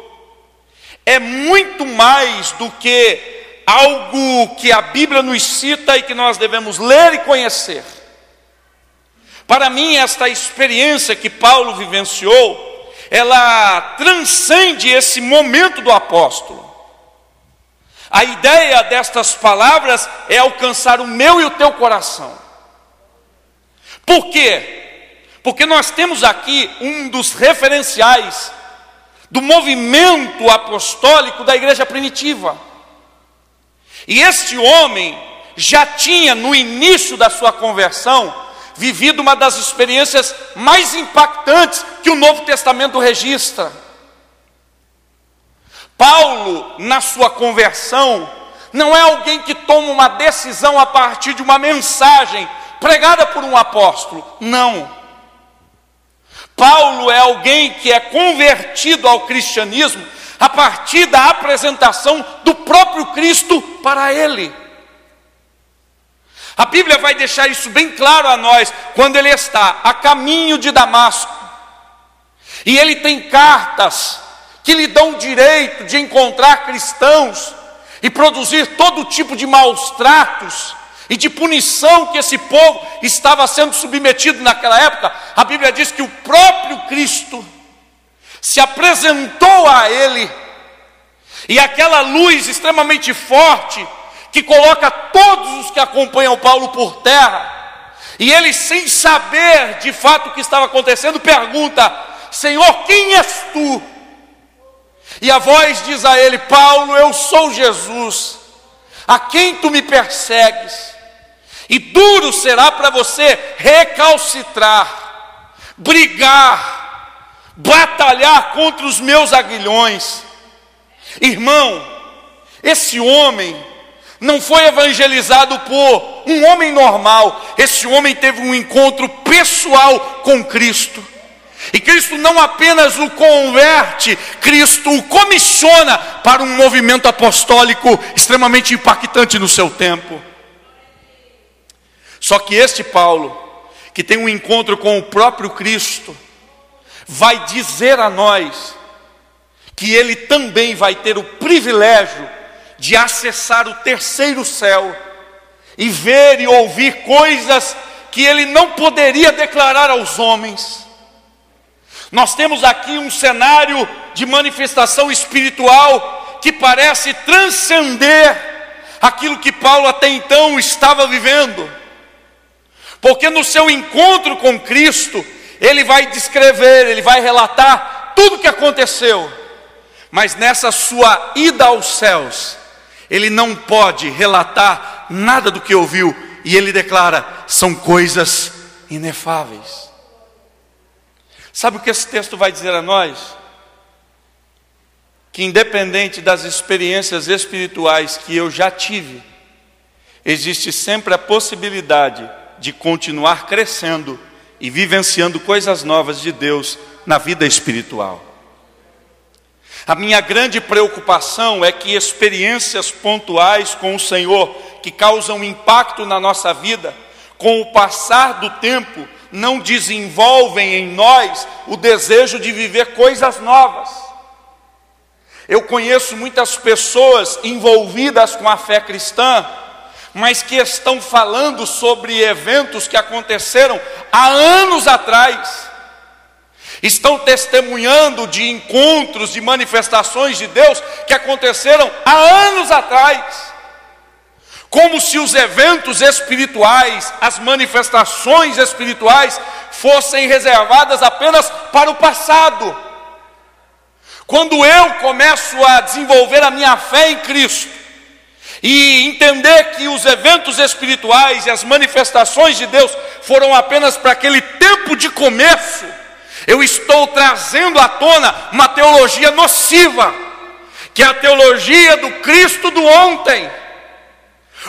é 1.06 1.20
muito 1.20 1.86
mais 1.86 2.50
do 2.50 2.68
que 2.68 3.62
algo 3.64 4.56
que 4.56 4.72
a 4.72 4.82
Bíblia 4.82 5.22
nos 5.22 5.40
cita 5.40 5.96
e 5.96 6.02
que 6.02 6.14
nós 6.14 6.36
devemos 6.36 6.78
ler 6.78 7.14
e 7.14 7.18
conhecer. 7.18 7.84
Para 9.50 9.68
mim, 9.68 9.96
esta 9.96 10.28
experiência 10.28 11.16
que 11.16 11.28
Paulo 11.28 11.74
vivenciou, 11.74 12.94
ela 13.10 13.80
transcende 13.98 14.88
esse 14.88 15.20
momento 15.20 15.80
do 15.80 15.90
apóstolo. 15.90 16.72
A 18.08 18.22
ideia 18.22 18.80
destas 18.84 19.34
palavras 19.34 20.08
é 20.28 20.38
alcançar 20.38 21.00
o 21.00 21.06
meu 21.08 21.40
e 21.40 21.44
o 21.46 21.50
teu 21.50 21.72
coração. 21.72 22.32
Por 24.06 24.30
quê? 24.30 25.08
Porque 25.42 25.66
nós 25.66 25.90
temos 25.90 26.22
aqui 26.22 26.70
um 26.80 27.08
dos 27.08 27.32
referenciais 27.32 28.52
do 29.32 29.42
movimento 29.42 30.48
apostólico 30.48 31.42
da 31.42 31.56
igreja 31.56 31.84
primitiva. 31.84 32.56
E 34.06 34.22
este 34.22 34.56
homem 34.56 35.20
já 35.56 35.84
tinha 35.84 36.36
no 36.36 36.54
início 36.54 37.16
da 37.16 37.28
sua 37.28 37.50
conversão 37.50 38.48
vivido 38.76 39.20
uma 39.20 39.34
das 39.36 39.56
experiências 39.56 40.34
mais 40.54 40.94
impactantes 40.94 41.84
que 42.02 42.10
o 42.10 42.14
Novo 42.14 42.42
Testamento 42.42 42.98
registra. 42.98 43.70
Paulo, 45.96 46.76
na 46.78 47.00
sua 47.00 47.28
conversão, 47.28 48.30
não 48.72 48.96
é 48.96 49.00
alguém 49.00 49.40
que 49.40 49.54
toma 49.54 49.90
uma 49.90 50.08
decisão 50.08 50.78
a 50.78 50.86
partir 50.86 51.34
de 51.34 51.42
uma 51.42 51.58
mensagem 51.58 52.48
pregada 52.80 53.26
por 53.26 53.44
um 53.44 53.56
apóstolo. 53.56 54.24
Não. 54.40 54.90
Paulo 56.56 57.10
é 57.10 57.18
alguém 57.18 57.74
que 57.74 57.92
é 57.92 58.00
convertido 58.00 59.06
ao 59.08 59.20
cristianismo 59.20 60.04
a 60.38 60.48
partir 60.48 61.06
da 61.06 61.26
apresentação 61.26 62.24
do 62.44 62.54
próprio 62.54 63.06
Cristo 63.06 63.60
para 63.82 64.12
ele. 64.12 64.50
A 66.60 66.66
Bíblia 66.66 66.98
vai 66.98 67.14
deixar 67.14 67.48
isso 67.48 67.70
bem 67.70 67.92
claro 67.92 68.28
a 68.28 68.36
nós 68.36 68.70
quando 68.94 69.16
ele 69.16 69.30
está 69.30 69.80
a 69.82 69.94
caminho 69.94 70.58
de 70.58 70.70
Damasco. 70.70 71.32
E 72.66 72.76
ele 72.78 72.96
tem 72.96 73.30
cartas 73.30 74.20
que 74.62 74.74
lhe 74.74 74.86
dão 74.86 75.12
o 75.12 75.16
direito 75.16 75.84
de 75.84 75.96
encontrar 75.96 76.66
cristãos 76.66 77.54
e 78.02 78.10
produzir 78.10 78.76
todo 78.76 79.06
tipo 79.06 79.34
de 79.36 79.46
maus 79.46 79.92
tratos 79.92 80.76
e 81.08 81.16
de 81.16 81.30
punição 81.30 82.08
que 82.08 82.18
esse 82.18 82.36
povo 82.36 82.86
estava 83.02 83.46
sendo 83.46 83.72
submetido 83.72 84.42
naquela 84.42 84.78
época. 84.82 85.10
A 85.34 85.44
Bíblia 85.44 85.72
diz 85.72 85.90
que 85.90 86.02
o 86.02 86.08
próprio 86.08 86.78
Cristo 86.88 87.42
se 88.38 88.60
apresentou 88.60 89.66
a 89.66 89.90
ele 89.90 90.30
E 91.48 91.58
aquela 91.58 92.02
luz 92.02 92.48
extremamente 92.48 93.14
forte 93.14 93.86
que 94.32 94.42
coloca 94.42 94.90
todos 94.90 95.64
os 95.64 95.70
que 95.70 95.80
acompanham 95.80 96.38
Paulo 96.38 96.68
por 96.68 97.02
terra. 97.02 97.58
E 98.18 98.32
ele, 98.32 98.52
sem 98.52 98.86
saber 98.86 99.78
de 99.80 99.92
fato 99.92 100.28
o 100.28 100.32
que 100.32 100.40
estava 100.40 100.66
acontecendo, 100.66 101.18
pergunta: 101.18 101.92
Senhor, 102.30 102.84
quem 102.84 103.14
és 103.14 103.44
tu? 103.52 103.82
E 105.20 105.30
a 105.30 105.38
voz 105.38 105.84
diz 105.84 106.04
a 106.04 106.18
ele: 106.18 106.38
Paulo, 106.38 106.96
eu 106.96 107.12
sou 107.12 107.52
Jesus, 107.52 108.38
a 109.06 109.18
quem 109.18 109.56
tu 109.56 109.70
me 109.70 109.82
persegues. 109.82 110.94
E 111.68 111.78
duro 111.78 112.32
será 112.32 112.72
para 112.72 112.90
você 112.90 113.38
recalcitrar, 113.56 114.88
brigar, 115.76 117.52
batalhar 117.56 118.52
contra 118.52 118.86
os 118.86 118.98
meus 118.98 119.32
aguilhões. 119.32 120.22
Irmão, 121.20 121.86
esse 122.62 123.00
homem 123.00 123.69
não 124.20 124.40
foi 124.40 124.66
evangelizado 124.66 125.58
por 125.60 126.22
um 126.26 126.44
homem 126.46 126.72
normal, 126.72 127.54
esse 127.56 127.86
homem 127.86 128.14
teve 128.14 128.40
um 128.40 128.54
encontro 128.54 129.08
pessoal 129.08 130.20
com 130.22 130.44
Cristo. 130.44 131.02
E 131.72 131.80
Cristo 131.80 132.16
não 132.16 132.38
apenas 132.38 132.98
o 132.98 133.08
converte, 133.10 134.16
Cristo 134.40 134.90
o 134.90 135.02
comissiona 135.04 135.96
para 135.98 136.42
um 136.42 136.56
movimento 136.56 137.06
apostólico 137.06 137.98
extremamente 138.14 138.74
impactante 138.74 139.38
no 139.38 139.48
seu 139.48 139.70
tempo. 139.70 140.20
Só 142.18 142.38
que 142.38 142.54
este 142.54 142.82
Paulo, 142.82 143.36
que 143.94 144.04
tem 144.04 144.18
um 144.18 144.28
encontro 144.28 144.76
com 144.76 144.98
o 144.98 145.02
próprio 145.02 145.50
Cristo, 145.50 146.16
vai 147.06 147.46
dizer 147.46 147.98
a 147.98 148.10
nós 148.10 148.74
que 149.74 149.94
ele 149.94 150.14
também 150.14 150.74
vai 150.74 150.94
ter 150.94 151.16
o 151.16 151.24
privilégio 151.24 152.39
de 152.80 152.96
acessar 152.96 153.68
o 153.68 153.74
terceiro 153.74 154.44
céu 154.44 154.96
e 155.76 155.88
ver 155.88 156.40
e 156.40 156.48
ouvir 156.48 157.02
coisas 157.04 157.76
que 158.10 158.24
ele 158.24 158.46
não 158.46 158.72
poderia 158.72 159.30
declarar 159.30 159.90
aos 159.90 160.18
homens. 160.18 160.86
Nós 162.10 162.34
temos 162.34 162.64
aqui 162.64 162.98
um 162.98 163.10
cenário 163.10 163.88
de 164.14 164.26
manifestação 164.26 165.12
espiritual 165.12 166.38
que 166.42 166.50
parece 166.50 167.12
transcender 167.12 168.36
aquilo 169.00 169.38
que 169.38 169.52
Paulo 169.52 169.86
até 169.86 170.08
então 170.08 170.58
estava 170.58 171.06
vivendo. 171.06 171.70
Porque 173.00 173.30
no 173.30 173.44
seu 173.44 173.70
encontro 173.70 174.38
com 174.38 174.58
Cristo, 174.58 175.24
ele 175.60 175.84
vai 175.84 176.06
descrever, 176.06 176.88
ele 176.88 177.02
vai 177.02 177.20
relatar 177.20 178.14
tudo 178.16 178.36
o 178.36 178.38
que 178.38 178.48
aconteceu. 178.48 179.30
Mas 180.10 180.34
nessa 180.34 180.72
sua 180.72 181.32
ida 181.36 181.66
aos 181.66 181.86
céus, 181.86 182.58
ele 183.10 183.28
não 183.28 183.56
pode 183.56 184.08
relatar 184.08 185.06
nada 185.10 185.50
do 185.50 185.60
que 185.60 185.74
ouviu, 185.74 186.14
e 186.44 186.56
ele 186.56 186.72
declara: 186.72 187.26
são 187.46 187.74
coisas 187.74 188.52
inefáveis. 188.88 189.90
Sabe 191.52 191.76
o 191.76 191.80
que 191.80 191.90
esse 191.90 192.06
texto 192.06 192.36
vai 192.36 192.52
dizer 192.52 192.72
a 192.72 192.80
nós? 192.80 193.36
Que 195.32 195.42
independente 195.42 196.20
das 196.20 196.44
experiências 196.44 197.28
espirituais 197.28 198.16
que 198.16 198.36
eu 198.36 198.50
já 198.50 198.70
tive, 198.70 199.22
existe 200.24 200.72
sempre 200.72 201.12
a 201.12 201.18
possibilidade 201.18 202.28
de 202.58 202.72
continuar 202.72 203.46
crescendo 203.46 204.18
e 204.60 204.70
vivenciando 204.70 205.40
coisas 205.40 205.82
novas 205.82 206.20
de 206.20 206.30
Deus 206.30 206.78
na 207.06 207.18
vida 207.18 207.46
espiritual. 207.46 208.29
A 209.86 209.94
minha 209.94 210.20
grande 210.20 210.60
preocupação 210.60 211.64
é 211.64 211.72
que 211.72 211.94
experiências 211.94 212.90
pontuais 212.90 213.74
com 213.74 213.94
o 213.94 214.00
Senhor, 214.00 214.48
que 214.82 214.90
causam 214.90 215.42
impacto 215.42 216.06
na 216.06 216.20
nossa 216.20 216.52
vida, 216.54 216.94
com 217.38 217.60
o 217.60 217.72
passar 217.72 218.40
do 218.40 218.50
tempo, 218.58 219.08
não 219.32 219.58
desenvolvem 219.58 220.74
em 220.74 220.88
nós 220.88 221.46
o 221.66 221.76
desejo 221.76 222.38
de 222.38 222.52
viver 222.52 222.94
coisas 222.94 223.40
novas. 223.40 223.88
Eu 225.48 225.62
conheço 225.62 226.16
muitas 226.16 226.56
pessoas 226.56 227.38
envolvidas 227.42 228.36
com 228.36 228.48
a 228.48 228.56
fé 228.56 228.80
cristã 228.80 229.46
mas 230.12 230.42
que 230.42 230.56
estão 230.56 231.00
falando 231.00 231.66
sobre 231.66 232.20
eventos 232.20 232.88
que 232.88 232.96
aconteceram 232.96 233.80
há 234.10 234.28
anos 234.28 234.86
atrás. 234.86 235.69
Estão 236.82 237.18
testemunhando 237.18 238.26
de 238.26 238.48
encontros, 238.48 239.32
de 239.32 239.40
manifestações 239.40 240.38
de 240.38 240.46
Deus 240.46 240.82
que 241.06 241.12
aconteceram 241.12 241.90
há 242.04 242.12
anos 242.12 242.70
atrás. 242.70 243.52
Como 244.70 245.00
se 245.00 245.18
os 245.18 245.34
eventos 245.34 246.00
espirituais, 246.00 247.12
as 247.20 247.38
manifestações 247.38 248.56
espirituais, 248.56 249.40
fossem 249.72 250.28
reservadas 250.28 251.02
apenas 251.02 251.50
para 251.72 251.90
o 251.90 251.96
passado. 251.96 252.76
Quando 254.26 254.64
eu 254.64 254.94
começo 254.94 255.56
a 255.64 255.80
desenvolver 255.80 256.42
a 256.42 256.52
minha 256.52 256.76
fé 256.76 257.10
em 257.10 257.16
Cristo, 257.18 257.80
e 258.62 259.06
entender 259.06 259.76
que 259.76 259.88
os 259.88 260.04
eventos 260.04 260.58
espirituais 260.58 261.46
e 261.46 261.50
as 261.50 261.64
manifestações 261.64 262.58
de 262.58 262.66
Deus 262.66 262.94
foram 263.22 263.54
apenas 263.54 263.96
para 263.96 264.12
aquele 264.12 264.40
tempo 264.40 264.96
de 264.96 265.08
começo, 265.08 265.86
eu 266.46 266.62
estou 266.62 267.06
trazendo 267.08 267.78
à 267.78 267.88
tona 267.88 268.34
uma 268.52 268.68
teologia 268.68 269.30
nociva, 269.30 270.14
que 270.94 271.02
é 271.02 271.06
a 271.06 271.14
teologia 271.14 271.96
do 271.98 272.10
Cristo 272.20 272.70
do 272.70 272.84
ontem. 272.84 273.50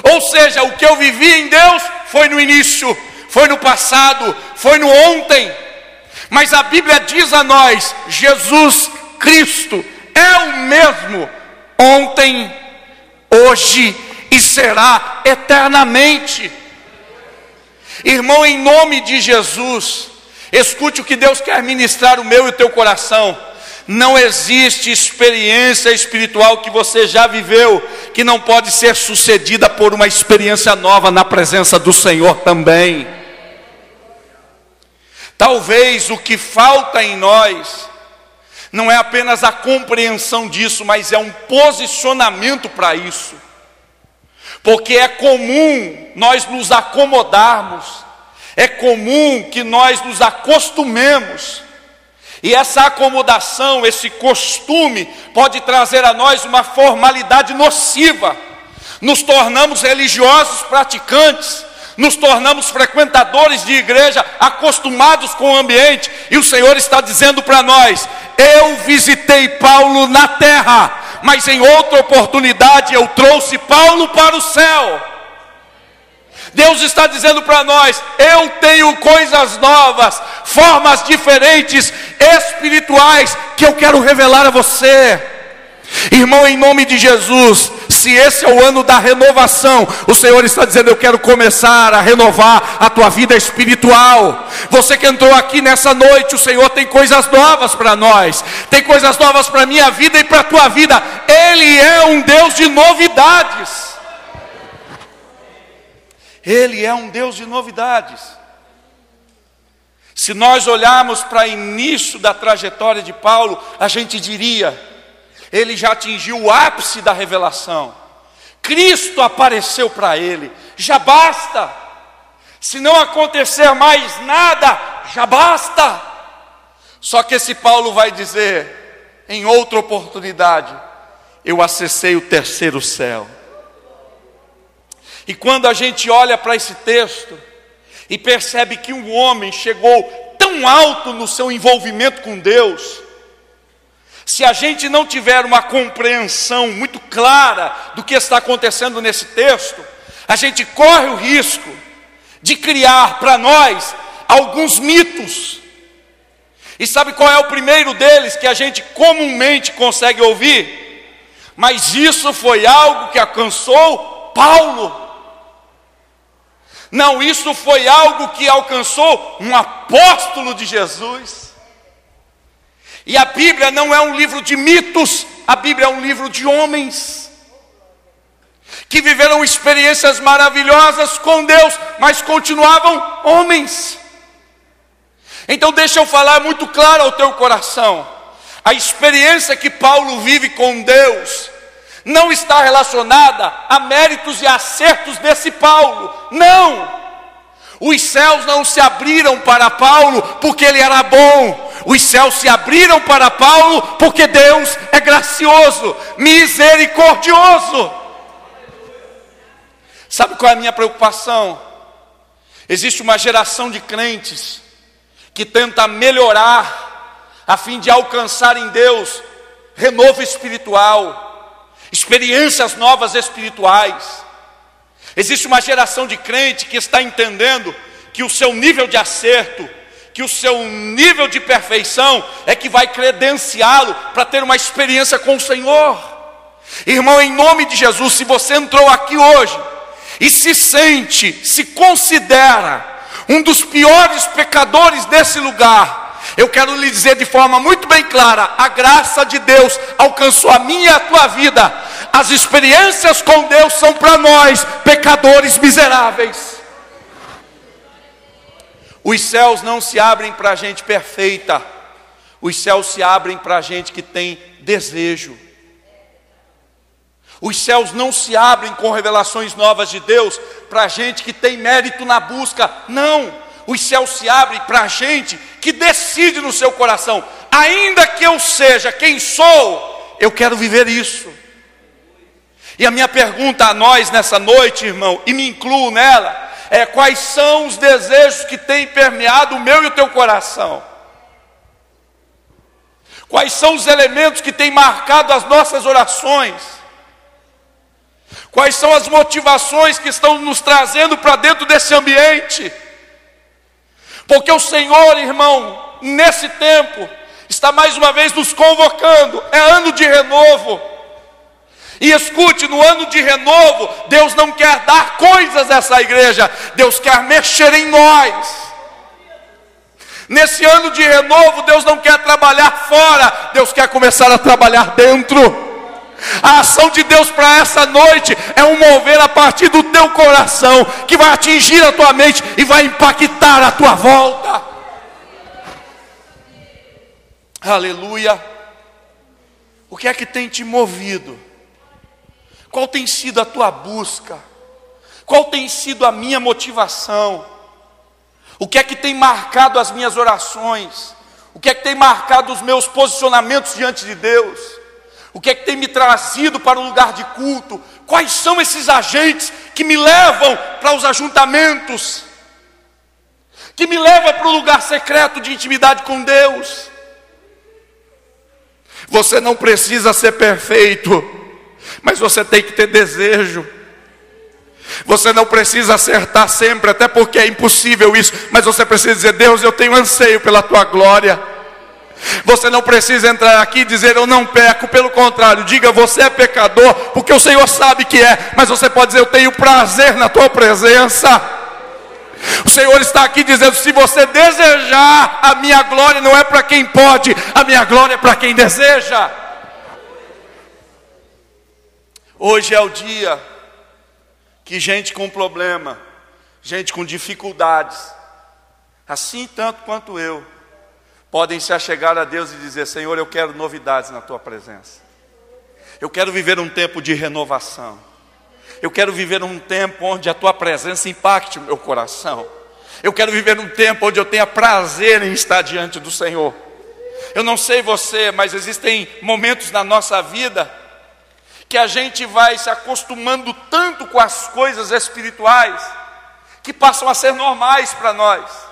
Ou 0.03 0.21
seja, 0.21 0.63
o 0.63 0.73
que 0.73 0.85
eu 0.85 0.95
vivi 0.95 1.31
em 1.31 1.47
Deus 1.47 1.83
foi 2.07 2.29
no 2.29 2.39
início, 2.39 2.95
foi 3.29 3.47
no 3.47 3.57
passado, 3.57 4.35
foi 4.55 4.77
no 4.77 4.87
ontem. 4.87 5.51
Mas 6.29 6.53
a 6.53 6.63
Bíblia 6.63 6.99
diz 7.01 7.33
a 7.33 7.43
nós: 7.43 7.95
Jesus 8.07 8.89
Cristo 9.19 9.83
é 10.13 10.37
o 10.37 10.57
mesmo 10.57 11.29
ontem, 11.77 12.53
hoje 13.29 13.95
e 14.29 14.39
será 14.39 15.21
eternamente. 15.25 16.51
Irmão, 18.03 18.45
em 18.45 18.57
nome 18.57 19.01
de 19.01 19.19
Jesus, 19.19 20.10
escute 20.51 21.01
o 21.01 21.05
que 21.05 21.15
Deus 21.15 21.39
quer 21.39 21.61
ministrar 21.63 22.19
o 22.19 22.25
meu 22.25 22.45
e 22.45 22.49
o 22.49 22.53
teu 22.53 22.69
coração. 22.69 23.37
Não 23.87 24.17
existe 24.17 24.91
experiência 24.91 25.91
espiritual 25.91 26.59
que 26.59 26.69
você 26.69 27.07
já 27.07 27.27
viveu 27.27 27.81
que 28.13 28.23
não 28.23 28.39
pode 28.39 28.71
ser 28.71 28.95
sucedida 28.95 29.69
por 29.69 29.93
uma 29.93 30.07
experiência 30.07 30.75
nova 30.75 31.09
na 31.09 31.25
presença 31.25 31.79
do 31.79 31.91
Senhor 31.91 32.35
também. 32.41 33.07
Talvez 35.37 36.09
o 36.09 36.17
que 36.17 36.37
falta 36.37 37.03
em 37.03 37.17
nós 37.17 37.89
não 38.71 38.89
é 38.89 38.95
apenas 38.95 39.43
a 39.43 39.51
compreensão 39.51 40.47
disso, 40.47 40.85
mas 40.85 41.11
é 41.11 41.17
um 41.17 41.31
posicionamento 41.31 42.69
para 42.69 42.95
isso. 42.95 43.35
Porque 44.63 44.95
é 44.95 45.07
comum 45.07 46.11
nós 46.15 46.45
nos 46.45 46.71
acomodarmos, 46.71 48.05
é 48.55 48.67
comum 48.67 49.49
que 49.51 49.63
nós 49.63 50.01
nos 50.01 50.21
acostumemos. 50.21 51.63
E 52.43 52.55
essa 52.55 52.87
acomodação, 52.87 53.85
esse 53.85 54.09
costume, 54.09 55.05
pode 55.33 55.61
trazer 55.61 56.03
a 56.03 56.13
nós 56.13 56.43
uma 56.43 56.63
formalidade 56.63 57.53
nociva. 57.53 58.35
Nos 58.99 59.21
tornamos 59.21 59.81
religiosos 59.81 60.61
praticantes, 60.63 61.65
nos 61.97 62.15
tornamos 62.15 62.69
frequentadores 62.69 63.63
de 63.63 63.73
igreja, 63.73 64.25
acostumados 64.39 65.33
com 65.35 65.51
o 65.51 65.57
ambiente, 65.57 66.09
e 66.31 66.37
o 66.37 66.43
Senhor 66.43 66.75
está 66.77 66.99
dizendo 66.99 67.43
para 67.43 67.61
nós: 67.61 68.07
eu 68.37 68.77
visitei 68.77 69.47
Paulo 69.49 70.07
na 70.07 70.27
terra, 70.27 71.19
mas 71.21 71.47
em 71.47 71.61
outra 71.61 71.99
oportunidade 71.99 72.93
eu 72.93 73.07
trouxe 73.09 73.57
Paulo 73.59 74.09
para 74.09 74.35
o 74.35 74.41
céu. 74.41 75.10
Deus 76.53 76.81
está 76.81 77.07
dizendo 77.07 77.41
para 77.41 77.63
nós: 77.63 78.01
eu 78.17 78.49
tenho 78.61 78.95
coisas 78.97 79.57
novas, 79.57 80.21
formas 80.45 81.03
diferentes, 81.03 81.91
espirituais, 82.19 83.37
que 83.55 83.65
eu 83.65 83.73
quero 83.73 83.99
revelar 83.99 84.47
a 84.47 84.51
você. 84.51 85.19
Irmão, 86.11 86.47
em 86.47 86.57
nome 86.57 86.85
de 86.85 86.97
Jesus, 86.97 87.69
se 87.89 88.13
esse 88.13 88.45
é 88.45 88.49
o 88.49 88.63
ano 88.63 88.81
da 88.81 88.97
renovação, 88.97 89.87
o 90.07 90.15
Senhor 90.15 90.43
está 90.43 90.65
dizendo: 90.65 90.89
Eu 90.89 90.95
quero 90.95 91.19
começar 91.19 91.93
a 91.93 92.01
renovar 92.01 92.77
a 92.79 92.89
tua 92.89 93.09
vida 93.09 93.35
espiritual. 93.35 94.47
Você 94.69 94.97
que 94.97 95.05
entrou 95.05 95.33
aqui 95.35 95.61
nessa 95.61 95.93
noite, 95.93 96.35
o 96.35 96.39
Senhor 96.39 96.69
tem 96.69 96.87
coisas 96.87 97.29
novas 97.29 97.75
para 97.75 97.95
nós, 97.95 98.43
tem 98.69 98.83
coisas 98.83 99.17
novas 99.17 99.47
para 99.47 99.63
a 99.63 99.65
minha 99.65 99.91
vida 99.91 100.17
e 100.17 100.23
para 100.23 100.39
a 100.39 100.45
tua 100.45 100.69
vida. 100.69 101.01
Ele 101.27 101.77
é 101.79 102.05
um 102.05 102.21
Deus 102.21 102.55
de 102.55 102.67
novidades. 102.69 104.00
Ele 106.45 106.85
é 106.85 106.93
um 106.93 107.09
Deus 107.09 107.35
de 107.35 107.45
novidades. 107.45 108.21
Se 110.15 110.33
nós 110.33 110.67
olharmos 110.67 111.23
para 111.23 111.43
o 111.43 111.47
início 111.47 112.19
da 112.19 112.33
trajetória 112.33 113.01
de 113.01 113.13
Paulo, 113.13 113.61
a 113.79 113.87
gente 113.87 114.19
diria: 114.19 114.79
Ele 115.51 115.75
já 115.75 115.93
atingiu 115.93 116.41
o 116.41 116.51
ápice 116.51 117.01
da 117.01 117.13
revelação. 117.13 117.95
Cristo 118.61 119.21
apareceu 119.21 119.89
para 119.89 120.17
ele. 120.17 120.51
Já 120.75 120.99
basta. 120.99 121.73
Se 122.59 122.79
não 122.79 122.95
acontecer 122.99 123.73
mais 123.73 124.21
nada, 124.21 124.79
já 125.13 125.25
basta. 125.25 126.01
Só 126.99 127.23
que 127.23 127.33
esse 127.33 127.55
Paulo 127.55 127.93
vai 127.93 128.11
dizer, 128.11 129.25
em 129.27 129.45
outra 129.45 129.79
oportunidade, 129.79 130.71
eu 131.43 131.61
acessei 131.61 132.15
o 132.15 132.21
terceiro 132.21 132.79
céu. 132.79 133.27
E 135.27 135.33
quando 135.33 135.67
a 135.67 135.73
gente 135.73 136.09
olha 136.09 136.37
para 136.37 136.55
esse 136.55 136.73
texto 136.75 137.39
e 138.09 138.17
percebe 138.17 138.77
que 138.77 138.91
um 138.91 139.11
homem 139.13 139.51
chegou 139.51 140.03
tão 140.37 140.67
alto 140.67 141.13
no 141.13 141.27
seu 141.27 141.51
envolvimento 141.51 142.21
com 142.21 142.39
Deus, 142.39 143.01
se 144.25 144.43
a 144.43 144.53
gente 144.53 144.87
não 144.89 145.05
tiver 145.05 145.45
uma 145.45 145.61
compreensão 145.61 146.67
muito 146.71 146.99
clara 146.99 147.75
do 147.95 148.03
que 148.03 148.13
está 148.13 148.37
acontecendo 148.37 149.01
nesse 149.01 149.25
texto, 149.25 149.83
a 150.27 150.35
gente 150.35 150.65
corre 150.65 151.07
o 151.07 151.15
risco 151.15 151.69
de 152.41 152.55
criar 152.55 153.19
para 153.19 153.37
nós 153.37 153.95
alguns 154.27 154.79
mitos. 154.79 155.59
E 156.79 156.87
sabe 156.87 157.13
qual 157.13 157.29
é 157.29 157.37
o 157.37 157.45
primeiro 157.47 157.93
deles 157.93 158.35
que 158.35 158.47
a 158.47 158.53
gente 158.53 158.81
comumente 158.93 159.73
consegue 159.73 160.21
ouvir? 160.21 160.79
Mas 161.55 161.93
isso 161.93 162.33
foi 162.33 162.65
algo 162.65 163.11
que 163.11 163.19
alcançou 163.19 164.31
Paulo. 164.33 165.00
Não, 166.91 167.23
isso 167.23 167.53
foi 167.53 167.87
algo 167.87 168.29
que 168.29 168.47
alcançou 168.49 169.37
um 169.39 169.55
apóstolo 169.55 170.53
de 170.53 170.65
Jesus. 170.65 171.53
E 173.05 173.17
a 173.17 173.25
Bíblia 173.25 173.71
não 173.71 173.93
é 173.93 174.01
um 174.01 174.15
livro 174.15 174.41
de 174.41 174.55
mitos, 174.55 175.25
a 175.47 175.55
Bíblia 175.55 175.87
é 175.87 175.89
um 175.89 176.01
livro 176.01 176.29
de 176.29 176.45
homens 176.45 177.31
que 178.87 179.01
viveram 179.01 179.43
experiências 179.43 180.19
maravilhosas 180.19 181.17
com 181.17 181.45
Deus, 181.45 181.79
mas 181.99 182.21
continuavam 182.21 183.21
homens. 183.23 183.97
Então, 185.47 185.71
deixa 185.71 185.99
eu 185.99 186.05
falar 186.05 186.41
muito 186.41 186.67
claro 186.67 187.03
ao 187.03 187.11
teu 187.13 187.31
coração: 187.33 188.07
a 188.63 188.73
experiência 188.73 189.55
que 189.55 189.69
Paulo 189.69 190.19
vive 190.21 190.49
com 190.49 190.83
Deus 190.83 191.49
não 192.03 192.31
está 192.31 192.61
relacionada 192.63 193.53
a 193.69 193.79
méritos 193.81 194.41
e 194.41 194.47
acertos 194.47 195.17
desse 195.19 195.51
Paulo, 195.51 196.13
não. 196.31 197.01
Os 197.79 198.01
céus 198.01 198.45
não 198.45 198.63
se 198.63 198.79
abriram 198.79 199.39
para 199.39 199.69
Paulo 199.69 200.21
porque 200.39 200.63
ele 200.63 200.79
era 200.79 201.01
bom, 201.03 201.71
os 201.85 202.01
céus 202.01 202.35
se 202.35 202.47
abriram 202.47 203.01
para 203.01 203.31
Paulo 203.31 203.81
porque 203.97 204.27
Deus 204.27 204.77
é 204.91 204.99
gracioso, 204.99 205.95
misericordioso. 206.17 207.91
Sabe 210.07 210.35
qual 210.35 210.51
é 210.51 210.53
a 210.53 210.57
minha 210.57 210.73
preocupação? 210.73 211.59
Existe 212.69 213.01
uma 213.01 213.17
geração 213.17 213.71
de 213.71 213.79
crentes 213.79 214.61
que 215.33 215.45
tenta 215.45 215.87
melhorar 215.87 217.43
a 217.47 217.57
fim 217.57 217.79
de 217.79 217.89
alcançar 217.89 218.57
em 218.57 218.67
Deus 218.69 219.23
renovo 219.75 220.21
espiritual, 220.21 221.30
experiências 221.91 222.75
novas 222.75 223.15
espirituais. 223.15 224.23
Existe 225.15 225.47
uma 225.47 225.61
geração 225.61 226.07
de 226.07 226.15
crente 226.17 226.65
que 226.65 226.77
está 226.77 227.01
entendendo 227.01 227.75
que 228.13 228.23
o 228.23 228.29
seu 228.29 228.53
nível 228.53 228.87
de 228.87 228.97
acerto, 228.97 229.67
que 230.13 230.23
o 230.23 230.29
seu 230.29 230.63
nível 230.63 231.27
de 231.27 231.39
perfeição 231.39 232.23
é 232.45 232.55
que 232.55 232.69
vai 232.69 232.87
credenciá-lo 232.87 233.93
para 234.13 234.25
ter 234.25 234.43
uma 234.43 234.55
experiência 234.55 235.19
com 235.19 235.35
o 235.35 235.39
Senhor. 235.39 236.11
Irmão, 236.85 237.21
em 237.21 237.31
nome 237.33 237.65
de 237.65 237.75
Jesus, 237.75 238.13
se 238.13 238.23
você 238.23 238.55
entrou 238.55 238.87
aqui 238.87 239.17
hoje 239.17 239.57
e 240.19 240.29
se 240.29 240.55
sente, 240.55 241.45
se 241.45 241.65
considera 241.65 242.85
um 243.27 243.41
dos 243.41 243.63
piores 243.63 244.25
pecadores 244.27 245.05
desse 245.05 245.39
lugar, 245.39 246.10
eu 246.41 246.49
quero 246.49 246.75
lhe 246.75 246.89
dizer 246.89 247.15
de 247.15 247.25
forma 247.25 247.59
muito 247.59 247.87
bem 247.87 248.03
clara: 248.03 248.55
a 248.57 248.67
graça 248.67 249.23
de 249.23 249.37
Deus 249.37 249.79
alcançou 249.95 250.49
a 250.49 250.57
minha 250.57 250.89
e 250.89 250.93
a 250.93 250.99
tua 250.99 251.27
vida. 251.27 251.71
As 252.11 252.31
experiências 252.31 253.21
com 253.21 253.47
Deus 253.47 253.73
são 253.73 253.93
para 253.93 254.17
nós, 254.17 254.65
pecadores 254.83 255.59
miseráveis. 255.59 256.59
Os 259.03 259.21
céus 259.21 259.61
não 259.61 259.79
se 259.79 259.99
abrem 259.99 260.33
para 260.33 260.51
a 260.51 260.55
gente 260.55 260.83
perfeita, 260.83 261.61
os 262.41 262.55
céus 262.57 262.87
se 262.87 263.03
abrem 263.03 263.37
para 263.37 263.57
a 263.57 263.61
gente 263.61 263.91
que 263.91 264.01
tem 264.01 264.41
desejo. 264.61 265.37
Os 267.39 267.57
céus 267.57 267.91
não 267.91 268.11
se 268.11 268.35
abrem 268.35 268.73
com 268.75 268.91
revelações 268.91 269.53
novas 269.53 269.89
de 269.89 269.99
Deus 269.99 270.39
para 270.69 270.83
a 270.83 270.87
gente 270.87 271.23
que 271.23 271.33
tem 271.33 271.57
mérito 271.57 272.03
na 272.03 272.19
busca, 272.19 272.69
não. 272.87 273.40
Os 273.67 273.81
céus 273.81 274.17
se 274.17 274.27
abrem 274.27 274.59
para 274.61 274.81
a 274.81 274.87
gente 274.87 275.37
que 275.59 275.71
decide 275.71 276.41
no 276.41 276.51
seu 276.51 276.71
coração, 276.71 277.23
ainda 277.51 278.07
que 278.07 278.23
eu 278.23 278.39
seja 278.39 278.91
quem 278.91 279.19
sou, 279.19 280.17
eu 280.19 280.31
quero 280.31 280.57
viver 280.57 280.87
isso. 280.87 281.31
E 282.77 282.85
a 282.85 282.91
minha 282.91 283.07
pergunta 283.07 283.65
a 283.65 283.73
nós 283.73 284.09
nessa 284.09 284.39
noite, 284.39 284.85
irmão, 284.85 285.21
e 285.25 285.33
me 285.33 285.49
incluo 285.49 285.91
nela, 285.91 286.49
é 286.69 286.85
quais 286.85 287.19
são 287.19 287.67
os 287.67 287.77
desejos 287.77 288.45
que 288.45 288.57
têm 288.57 288.87
permeado 288.87 289.55
o 289.55 289.59
meu 289.59 289.83
e 289.83 289.87
o 289.87 289.91
teu 289.91 290.09
coração? 290.09 290.81
Quais 293.27 293.53
são 293.53 293.75
os 293.75 293.87
elementos 293.87 294.41
que 294.41 294.51
têm 294.51 294.71
marcado 294.71 295.31
as 295.31 295.43
nossas 295.45 295.85
orações? 295.85 296.61
Quais 298.51 298.75
são 298.75 298.93
as 298.93 299.07
motivações 299.07 299.97
que 299.97 300.09
estão 300.09 300.39
nos 300.39 300.59
trazendo 300.59 301.17
para 301.17 301.37
dentro 301.37 301.65
desse 301.65 301.93
ambiente? 301.93 302.71
Porque 304.27 304.51
o 304.51 304.59
Senhor, 304.59 305.17
irmão, 305.17 305.97
nesse 306.01 306.47
tempo, 306.49 307.09
está 307.49 307.71
mais 307.71 307.97
uma 307.97 308.11
vez 308.11 308.33
nos 308.33 308.53
convocando, 308.53 309.43
é 309.51 309.59
ano 309.59 309.91
de 309.91 310.05
renovo. 310.05 310.81
E 311.99 312.11
escute, 312.11 312.67
no 312.67 312.81
ano 312.81 313.05
de 313.07 313.21
renovo, 313.21 313.87
Deus 314.07 314.33
não 314.33 314.51
quer 314.51 314.79
dar 314.79 315.17
coisas 315.17 315.69
a 315.69 315.75
essa 315.75 316.01
igreja, 316.01 316.49
Deus 316.75 316.99
quer 316.99 317.21
mexer 317.23 317.71
em 317.75 317.89
nós. 317.89 318.71
Nesse 320.27 320.65
ano 320.65 320.91
de 320.91 321.03
renovo, 321.03 321.61
Deus 321.63 321.83
não 321.83 321.97
quer 321.97 322.17
trabalhar 322.19 322.71
fora, 322.87 323.51
Deus 323.53 323.71
quer 323.73 323.87
começar 323.89 324.31
a 324.31 324.37
trabalhar 324.37 324.95
dentro. 324.95 325.70
A 326.41 326.59
ação 326.59 326.89
de 326.89 327.03
Deus 327.03 327.29
para 327.31 327.57
essa 327.57 327.85
noite 327.85 328.37
é 328.55 328.63
um 328.63 328.77
mover 328.77 329.19
a 329.19 329.29
partir 329.29 329.69
do 329.69 329.83
teu 329.83 330.09
coração, 330.11 330.85
que 331.07 331.17
vai 331.17 331.29
atingir 331.29 331.83
a 331.83 331.91
tua 331.91 332.13
mente 332.13 332.43
e 332.57 332.63
vai 332.63 332.85
impactar 332.85 333.63
a 333.63 333.71
tua 333.71 333.95
volta. 333.95 334.61
Aleluia. 337.61 338.43
O 339.89 339.97
que 339.97 340.07
é 340.07 340.13
que 340.13 340.25
tem 340.25 340.47
te 340.47 340.63
movido? 340.63 341.37
Qual 342.71 342.87
tem 342.87 343.05
sido 343.05 343.41
a 343.41 343.45
tua 343.45 343.69
busca? 343.69 344.39
Qual 345.25 345.45
tem 345.45 345.67
sido 345.67 346.05
a 346.05 346.11
minha 346.11 346.39
motivação? 346.39 347.45
O 348.57 348.67
que 348.67 348.77
é 348.77 348.83
que 348.83 348.95
tem 348.95 349.13
marcado 349.13 349.79
as 349.79 349.91
minhas 349.91 350.17
orações? 350.17 351.15
O 351.53 351.59
que 351.59 351.69
é 351.69 351.73
que 351.73 351.83
tem 351.83 351.95
marcado 351.95 352.53
os 352.53 352.61
meus 352.61 352.87
posicionamentos 352.87 353.75
diante 353.75 354.05
de 354.05 354.15
Deus? 354.15 354.80
O 355.33 355.39
que 355.39 355.49
é 355.49 355.55
que 355.55 355.65
tem 355.65 355.77
me 355.77 355.87
trazido 355.87 356.59
para 356.59 356.79
o 356.79 356.83
lugar 356.83 357.13
de 357.13 357.23
culto? 357.23 357.81
Quais 358.05 358.31
são 358.31 358.59
esses 358.59 358.89
agentes 358.89 359.51
que 359.73 359.83
me 359.83 359.95
levam 359.95 360.57
para 360.79 360.93
os 360.93 361.05
ajuntamentos? 361.05 362.23
Que 363.75 363.87
me 363.87 363.97
levam 363.97 364.33
para 364.33 364.47
o 364.47 364.51
lugar 364.51 364.81
secreto 364.81 365.39
de 365.39 365.53
intimidade 365.53 366.03
com 366.03 366.21
Deus? 366.23 366.89
Você 369.07 369.39
não 369.39 369.55
precisa 369.55 370.13
ser 370.13 370.33
perfeito, 370.33 371.23
mas 372.01 372.19
você 372.19 372.43
tem 372.43 372.61
que 372.61 372.73
ter 372.73 372.87
desejo. 372.87 373.65
Você 375.05 375.31
não 375.31 375.45
precisa 375.45 375.95
acertar 375.95 376.49
sempre, 376.49 376.91
até 376.91 377.07
porque 377.07 377.39
é 377.39 377.47
impossível 377.47 378.15
isso, 378.15 378.33
mas 378.51 378.65
você 378.65 378.85
precisa 378.85 379.15
dizer: 379.15 379.33
Deus, 379.33 379.63
eu 379.63 379.71
tenho 379.71 379.95
anseio 379.95 380.41
pela 380.41 380.61
tua 380.61 380.83
glória. 380.83 381.50
Você 382.45 382.69
não 382.69 382.81
precisa 382.81 383.27
entrar 383.27 383.61
aqui 383.61 383.79
e 383.79 383.85
dizer 383.85 384.15
eu 384.15 384.27
não 384.27 384.45
peco, 384.45 384.87
pelo 384.87 385.09
contrário, 385.09 385.63
diga 385.63 385.91
você 385.91 386.23
é 386.23 386.29
pecador, 386.29 386.93
porque 387.13 387.33
o 387.33 387.39
Senhor 387.39 387.67
sabe 387.67 388.05
que 388.05 388.21
é, 388.21 388.51
mas 388.55 388.69
você 388.69 388.89
pode 388.89 389.07
dizer 389.07 389.19
eu 389.19 389.25
tenho 389.25 389.51
prazer 389.51 390.15
na 390.15 390.29
tua 390.29 390.49
presença. 390.49 391.41
O 392.65 392.69
Senhor 392.69 392.99
está 393.01 393.23
aqui 393.23 393.43
dizendo: 393.43 393.75
se 393.75 393.91
você 393.91 394.25
desejar, 394.25 395.39
a 395.41 395.55
minha 395.55 395.81
glória 395.83 396.21
não 396.21 396.35
é 396.35 396.43
para 396.43 396.63
quem 396.63 396.85
pode, 396.85 397.35
a 397.53 397.63
minha 397.63 397.83
glória 397.85 398.15
é 398.15 398.17
para 398.17 398.35
quem 398.35 398.53
deseja. 398.53 399.29
Hoje 402.37 402.73
é 402.73 402.79
o 402.79 402.89
dia 402.89 403.39
que 404.65 404.79
gente 404.79 405.13
com 405.13 405.29
problema, 405.29 405.99
gente 406.61 406.93
com 406.93 407.05
dificuldades, 407.05 408.11
assim 409.07 409.47
tanto 409.47 409.83
quanto 409.83 410.17
eu, 410.17 410.43
podem 411.31 411.59
se 411.59 411.71
achegar 411.71 412.17
a 412.17 412.25
Deus 412.25 412.51
e 412.51 412.57
dizer: 412.57 412.85
Senhor, 412.85 413.17
eu 413.17 413.25
quero 413.25 413.55
novidades 413.55 414.11
na 414.11 414.21
tua 414.21 414.37
presença. 414.37 414.99
Eu 415.99 416.09
quero 416.09 416.31
viver 416.31 416.59
um 416.59 416.69
tempo 416.69 417.01
de 417.01 417.13
renovação. 417.13 417.97
Eu 418.81 418.91
quero 418.91 419.13
viver 419.13 419.41
um 419.43 419.57
tempo 419.57 420.05
onde 420.05 420.29
a 420.29 420.33
tua 420.33 420.53
presença 420.53 421.07
impacte 421.07 421.57
o 421.59 421.61
meu 421.61 421.77
coração. 421.77 422.45
Eu 423.01 423.13
quero 423.13 423.31
viver 423.31 423.59
um 423.59 423.69
tempo 423.69 424.07
onde 424.07 424.19
eu 424.19 424.25
tenha 424.25 424.45
prazer 424.45 425.23
em 425.23 425.31
estar 425.31 425.61
diante 425.61 425.99
do 425.99 426.11
Senhor. 426.11 426.53
Eu 427.33 427.43
não 427.43 427.55
sei 427.55 427.81
você, 427.81 428.31
mas 428.31 428.53
existem 428.53 429.07
momentos 429.21 429.71
na 429.71 429.83
nossa 429.83 430.21
vida 430.21 430.69
que 431.69 431.77
a 431.77 431.87
gente 431.87 432.25
vai 432.25 432.57
se 432.57 432.69
acostumando 432.69 433.53
tanto 433.69 434.05
com 434.07 434.19
as 434.19 434.49
coisas 434.49 434.91
espirituais 434.91 435.81
que 436.61 436.73
passam 436.73 437.07
a 437.07 437.13
ser 437.13 437.33
normais 437.33 437.93
para 437.93 438.11
nós. 438.11 438.70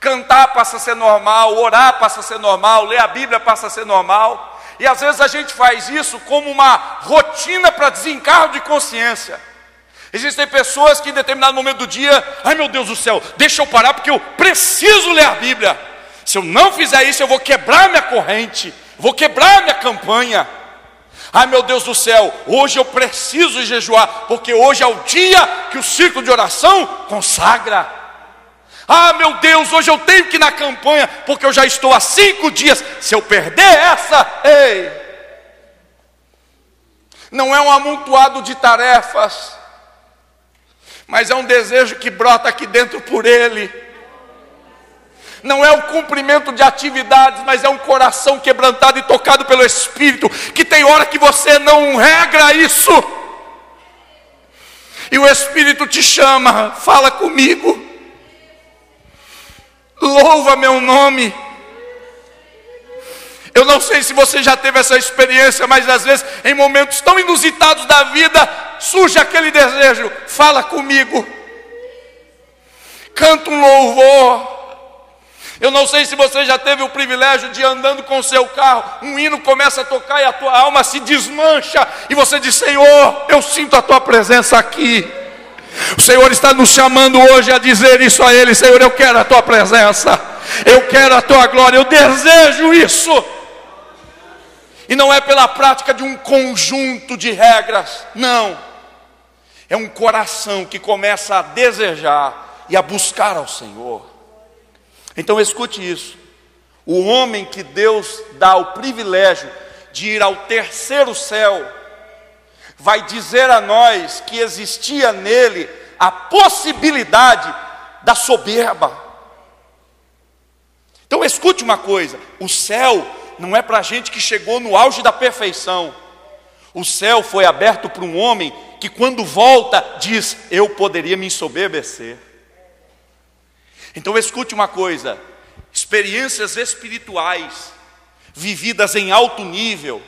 Cantar 0.00 0.48
passa 0.48 0.78
a 0.78 0.80
ser 0.80 0.96
normal, 0.96 1.58
orar 1.58 1.98
passa 1.98 2.20
a 2.20 2.22
ser 2.22 2.38
normal, 2.38 2.86
ler 2.86 2.98
a 2.98 3.06
Bíblia 3.06 3.38
passa 3.38 3.66
a 3.66 3.70
ser 3.70 3.84
normal. 3.84 4.58
E 4.78 4.86
às 4.86 4.98
vezes 4.98 5.20
a 5.20 5.28
gente 5.28 5.52
faz 5.52 5.90
isso 5.90 6.18
como 6.20 6.50
uma 6.50 6.74
rotina 7.02 7.70
para 7.70 7.90
desencargo 7.90 8.54
de 8.54 8.62
consciência. 8.62 9.38
Existem 10.10 10.46
pessoas 10.46 11.00
que 11.00 11.10
em 11.10 11.12
determinado 11.12 11.54
momento 11.54 11.78
do 11.78 11.86
dia, 11.86 12.24
ai 12.42 12.54
meu 12.54 12.66
Deus 12.66 12.88
do 12.88 12.96
céu, 12.96 13.22
deixa 13.36 13.60
eu 13.60 13.66
parar 13.66 13.92
porque 13.92 14.10
eu 14.10 14.18
preciso 14.18 15.12
ler 15.12 15.26
a 15.26 15.34
Bíblia. 15.34 15.78
Se 16.24 16.38
eu 16.38 16.42
não 16.42 16.72
fizer 16.72 17.04
isso, 17.04 17.22
eu 17.22 17.26
vou 17.26 17.38
quebrar 17.38 17.90
minha 17.90 18.02
corrente, 18.02 18.72
vou 18.98 19.12
quebrar 19.12 19.62
minha 19.62 19.74
campanha. 19.74 20.48
Ai 21.30 21.46
meu 21.46 21.62
Deus 21.62 21.84
do 21.84 21.94
céu, 21.94 22.32
hoje 22.46 22.78
eu 22.78 22.84
preciso 22.86 23.62
jejuar, 23.62 24.06
porque 24.26 24.54
hoje 24.54 24.82
é 24.82 24.86
o 24.86 24.94
dia 25.04 25.46
que 25.70 25.76
o 25.78 25.82
ciclo 25.82 26.22
de 26.22 26.30
oração 26.30 26.86
consagra. 27.06 27.99
Ah 28.92 29.12
meu 29.12 29.34
Deus, 29.34 29.72
hoje 29.72 29.88
eu 29.88 30.00
tenho 30.00 30.26
que 30.26 30.34
ir 30.34 30.40
na 30.40 30.50
campanha, 30.50 31.06
porque 31.24 31.46
eu 31.46 31.52
já 31.52 31.64
estou 31.64 31.94
há 31.94 32.00
cinco 32.00 32.50
dias. 32.50 32.82
Se 33.00 33.14
eu 33.14 33.22
perder 33.22 33.62
essa, 33.62 34.28
ei, 34.42 34.90
não 37.30 37.54
é 37.54 37.60
um 37.60 37.70
amontoado 37.70 38.42
de 38.42 38.52
tarefas, 38.56 39.56
mas 41.06 41.30
é 41.30 41.36
um 41.36 41.44
desejo 41.44 41.94
que 42.00 42.10
brota 42.10 42.48
aqui 42.48 42.66
dentro 42.66 43.00
por 43.02 43.26
ele. 43.26 43.72
Não 45.40 45.64
é 45.64 45.70
o 45.70 45.82
cumprimento 45.82 46.50
de 46.50 46.60
atividades, 46.60 47.44
mas 47.44 47.62
é 47.62 47.68
um 47.68 47.78
coração 47.78 48.40
quebrantado 48.40 48.98
e 48.98 49.02
tocado 49.04 49.44
pelo 49.44 49.64
Espírito, 49.64 50.28
que 50.52 50.64
tem 50.64 50.82
hora 50.82 51.06
que 51.06 51.16
você 51.16 51.60
não 51.60 51.94
regra 51.94 52.54
isso, 52.54 52.90
e 55.12 55.16
o 55.16 55.28
Espírito 55.28 55.86
te 55.86 56.02
chama, 56.02 56.72
fala 56.72 57.12
comigo, 57.12 57.79
louva 60.00 60.56
meu 60.56 60.80
nome. 60.80 61.34
Eu 63.54 63.64
não 63.64 63.80
sei 63.80 64.02
se 64.02 64.12
você 64.12 64.42
já 64.42 64.56
teve 64.56 64.78
essa 64.78 64.96
experiência, 64.96 65.66
mas 65.66 65.88
às 65.88 66.04
vezes, 66.04 66.24
em 66.44 66.54
momentos 66.54 67.00
tão 67.00 67.18
inusitados 67.18 67.84
da 67.86 68.04
vida, 68.04 68.48
surge 68.78 69.18
aquele 69.18 69.50
desejo: 69.50 70.10
fala 70.26 70.62
comigo, 70.62 71.26
canta 73.14 73.50
um 73.50 73.60
louvor, 73.60 74.60
eu 75.60 75.70
não 75.70 75.86
sei 75.86 76.06
se 76.06 76.16
você 76.16 76.44
já 76.44 76.58
teve 76.58 76.82
o 76.82 76.88
privilégio 76.88 77.50
de 77.50 77.62
andando 77.62 78.02
com 78.04 78.18
o 78.18 78.22
seu 78.22 78.46
carro, 78.46 78.82
um 79.02 79.18
hino 79.18 79.40
começa 79.40 79.82
a 79.82 79.84
tocar 79.84 80.22
e 80.22 80.24
a 80.24 80.32
tua 80.32 80.58
alma 80.58 80.82
se 80.82 81.00
desmancha, 81.00 81.86
e 82.08 82.14
você 82.14 82.40
diz: 82.40 82.54
Senhor, 82.54 83.26
eu 83.28 83.42
sinto 83.42 83.76
a 83.76 83.82
tua 83.82 84.00
presença 84.00 84.56
aqui. 84.56 85.19
O 85.96 86.00
Senhor 86.00 86.30
está 86.32 86.52
nos 86.52 86.70
chamando 86.70 87.20
hoje 87.20 87.52
a 87.52 87.58
dizer 87.58 88.00
isso 88.00 88.22
a 88.22 88.34
Ele: 88.34 88.54
Senhor, 88.54 88.80
eu 88.80 88.90
quero 88.90 89.18
a 89.18 89.24
tua 89.24 89.42
presença, 89.42 90.20
eu 90.66 90.86
quero 90.88 91.14
a 91.14 91.22
tua 91.22 91.46
glória, 91.46 91.76
eu 91.76 91.84
desejo 91.84 92.74
isso. 92.74 93.24
E 94.88 94.96
não 94.96 95.12
é 95.12 95.20
pela 95.20 95.46
prática 95.46 95.94
de 95.94 96.02
um 96.02 96.16
conjunto 96.16 97.16
de 97.16 97.30
regras, 97.30 98.04
não. 98.14 98.58
É 99.68 99.76
um 99.76 99.88
coração 99.88 100.64
que 100.64 100.80
começa 100.80 101.36
a 101.36 101.42
desejar 101.42 102.66
e 102.68 102.76
a 102.76 102.82
buscar 102.82 103.36
ao 103.36 103.46
Senhor. 103.46 104.04
Então 105.16 105.40
escute 105.40 105.80
isso. 105.80 106.18
O 106.84 107.04
homem 107.04 107.44
que 107.44 107.62
Deus 107.62 108.20
dá 108.32 108.56
o 108.56 108.72
privilégio 108.72 109.48
de 109.92 110.08
ir 110.08 110.22
ao 110.22 110.34
terceiro 110.34 111.14
céu, 111.14 111.64
vai 112.80 113.02
dizer 113.02 113.50
a 113.50 113.60
nós 113.60 114.22
que 114.26 114.38
existia 114.38 115.12
nele 115.12 115.68
a 115.98 116.10
possibilidade 116.10 117.54
da 118.02 118.14
soberba. 118.14 118.98
Então 121.06 121.24
escute 121.24 121.62
uma 121.62 121.76
coisa: 121.76 122.18
o 122.38 122.48
céu 122.48 123.06
não 123.38 123.54
é 123.56 123.62
para 123.62 123.82
gente 123.82 124.10
que 124.10 124.20
chegou 124.20 124.58
no 124.58 124.76
auge 124.76 125.02
da 125.02 125.12
perfeição. 125.12 125.94
O 126.72 126.84
céu 126.84 127.22
foi 127.22 127.44
aberto 127.44 127.90
para 127.90 128.04
um 128.04 128.16
homem 128.16 128.54
que, 128.80 128.88
quando 128.88 129.24
volta, 129.24 129.98
diz: 130.00 130.36
Eu 130.50 130.70
poderia 130.70 131.16
me 131.16 131.26
ensoberbecer. 131.26 132.16
Então 133.94 134.16
escute 134.16 134.54
uma 134.54 134.68
coisa: 134.68 135.20
experiências 135.70 136.56
espirituais, 136.56 137.72
vividas 138.32 138.94
em 138.94 139.10
alto 139.10 139.44
nível, 139.44 140.00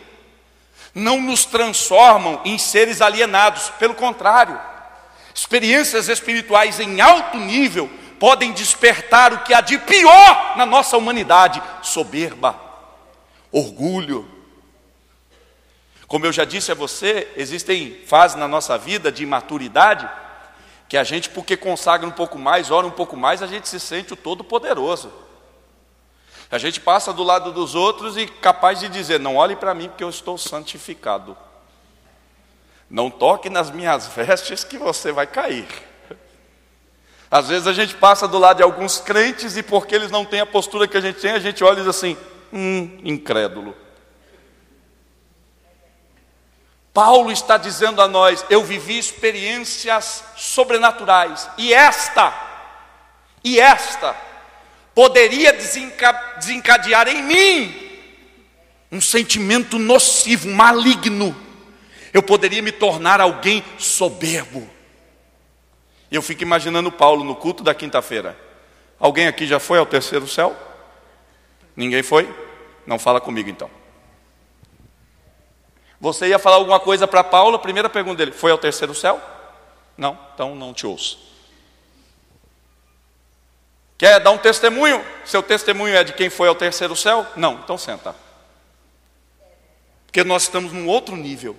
não 0.95 1.21
nos 1.21 1.45
transformam 1.45 2.41
em 2.45 2.59
seres 2.59 3.01
alienados, 3.01 3.71
pelo 3.79 3.95
contrário, 3.95 4.61
experiências 5.35 6.09
espirituais 6.09 6.79
em 6.79 7.01
alto 7.01 7.39
nível 7.39 7.91
podem 8.19 8.53
despertar 8.53 9.33
o 9.33 9.39
que 9.39 9.53
há 9.53 9.61
de 9.61 9.79
pior 9.79 10.57
na 10.57 10.65
nossa 10.65 10.97
humanidade: 10.97 11.63
soberba, 11.83 12.55
orgulho. 13.51 14.31
Como 16.07 16.27
eu 16.27 16.33
já 16.33 16.45
disse 16.45 16.71
a 16.71 16.75
você, 16.75 17.27
existem 17.37 18.03
fases 18.07 18.37
na 18.37 18.47
nossa 18.47 18.77
vida 18.77 19.11
de 19.11 19.23
imaturidade 19.23 20.09
que 20.89 20.99
a 20.99 21.03
gente, 21.03 21.31
porque 21.31 21.57
consagra 21.57 22.07
um 22.07 22.13
pouco 22.13 22.39
mais, 22.39 22.71
ora 22.71 22.87
um 22.87 22.91
pouco 22.91 23.17
mais, 23.17 23.43
a 23.43 23.47
gente 23.47 23.67
se 23.67 23.81
sente 23.81 24.13
o 24.13 24.17
todo-poderoso. 24.17 25.11
A 26.53 26.59
gente 26.59 26.79
passa 26.81 27.15
do 27.15 27.23
lado 27.23 27.51
dos 27.51 27.75
outros 27.75 28.15
e 28.19 28.27
capaz 28.27 28.79
de 28.79 28.91
dizer: 28.91 29.19
não 29.19 29.37
olhe 29.37 29.57
para 29.57 29.73
mim 29.73 29.89
porque 29.89 30.05
eu 30.05 30.11
estou 30.11 30.37
santificado. 30.37 31.35
Não 32.91 33.11
toque 33.11 33.49
nas 33.49 33.71
minhas 33.71 34.07
vestes 34.15 34.63
que 34.63 34.77
você 34.77 35.11
vai 35.11 35.27
cair. 35.27 35.67
Às 37.31 37.49
vezes 37.49 37.67
a 37.67 37.73
gente 37.73 37.95
passa 37.95 38.29
do 38.29 38.39
lado 38.39 38.59
de 38.59 38.63
alguns 38.63 39.01
crentes 39.01 39.57
e 39.57 39.63
porque 39.63 39.95
eles 39.95 40.11
não 40.11 40.27
têm 40.27 40.41
a 40.41 40.47
postura 40.47 40.87
que 40.87 40.99
a 40.99 41.01
gente 41.01 41.19
tem, 41.19 41.31
a 41.31 41.39
gente 41.39 41.65
olha 41.65 41.77
e 41.77 41.85
diz 41.85 41.89
assim: 41.89 42.19
hum, 42.53 43.01
incrédulo. 43.03 43.75
Paulo 46.93 47.33
está 47.33 47.57
dizendo 47.57 48.03
a 48.03 48.07
nós: 48.07 48.45
eu 48.51 48.63
vivi 48.63 48.99
experiências 48.99 50.23
sobrenaturais, 50.37 51.49
e 51.57 51.73
esta, 51.73 52.35
e 53.43 53.59
esta, 53.59 54.15
poderia 54.95 55.53
desencadear 55.53 57.09
em 57.09 57.23
mim 57.23 57.91
um 58.91 59.01
sentimento 59.01 59.79
nocivo, 59.79 60.49
maligno. 60.51 61.35
Eu 62.13 62.23
poderia 62.23 62.61
me 62.61 62.71
tornar 62.71 63.21
alguém 63.21 63.65
soberbo. 63.79 64.69
Eu 66.11 66.21
fico 66.21 66.43
imaginando 66.43 66.93
Paulo 66.93 67.25
no 67.25 67.35
culto 67.35 67.63
da 67.63 67.75
quinta-feira. 67.75 68.39
Alguém 69.01 69.27
aqui 69.27 69.47
já 69.47 69.59
foi 69.59 69.79
ao 69.79 69.87
terceiro 69.87 70.29
céu? 70.29 70.55
Ninguém 71.75 72.03
foi? 72.03 72.29
Não 72.87 72.99
fala 72.99 73.19
comigo 73.19 73.49
então. 73.49 73.71
Você 75.99 76.29
ia 76.29 76.39
falar 76.39 76.57
alguma 76.57 76.79
coisa 76.79 77.09
para 77.09 77.25
Paulo, 77.25 77.57
a 77.57 77.61
primeira 77.61 77.89
pergunta 77.89 78.17
dele: 78.17 78.33
Foi 78.33 78.51
ao 78.51 78.59
terceiro 78.59 78.95
céu? 78.95 79.19
Não, 79.97 80.19
então 80.35 80.55
não 80.55 80.75
te 80.75 80.87
ouço. 80.87 81.32
Quer 84.03 84.19
dar 84.19 84.33
um 84.33 84.37
testemunho? 84.37 85.01
Seu 85.25 85.45
testemunho 85.45 85.95
é 85.95 86.03
de 86.03 86.13
quem 86.13 86.29
foi 86.29 86.49
ao 86.49 86.57
terceiro 86.57 86.97
céu? 86.97 87.25
Não, 87.37 87.61
então 87.63 87.79
senta. 87.79 88.17
Porque 90.07 90.25
nós 90.25 90.43
estamos 90.43 90.73
num 90.73 90.89
outro 90.89 91.15
nível. 91.15 91.57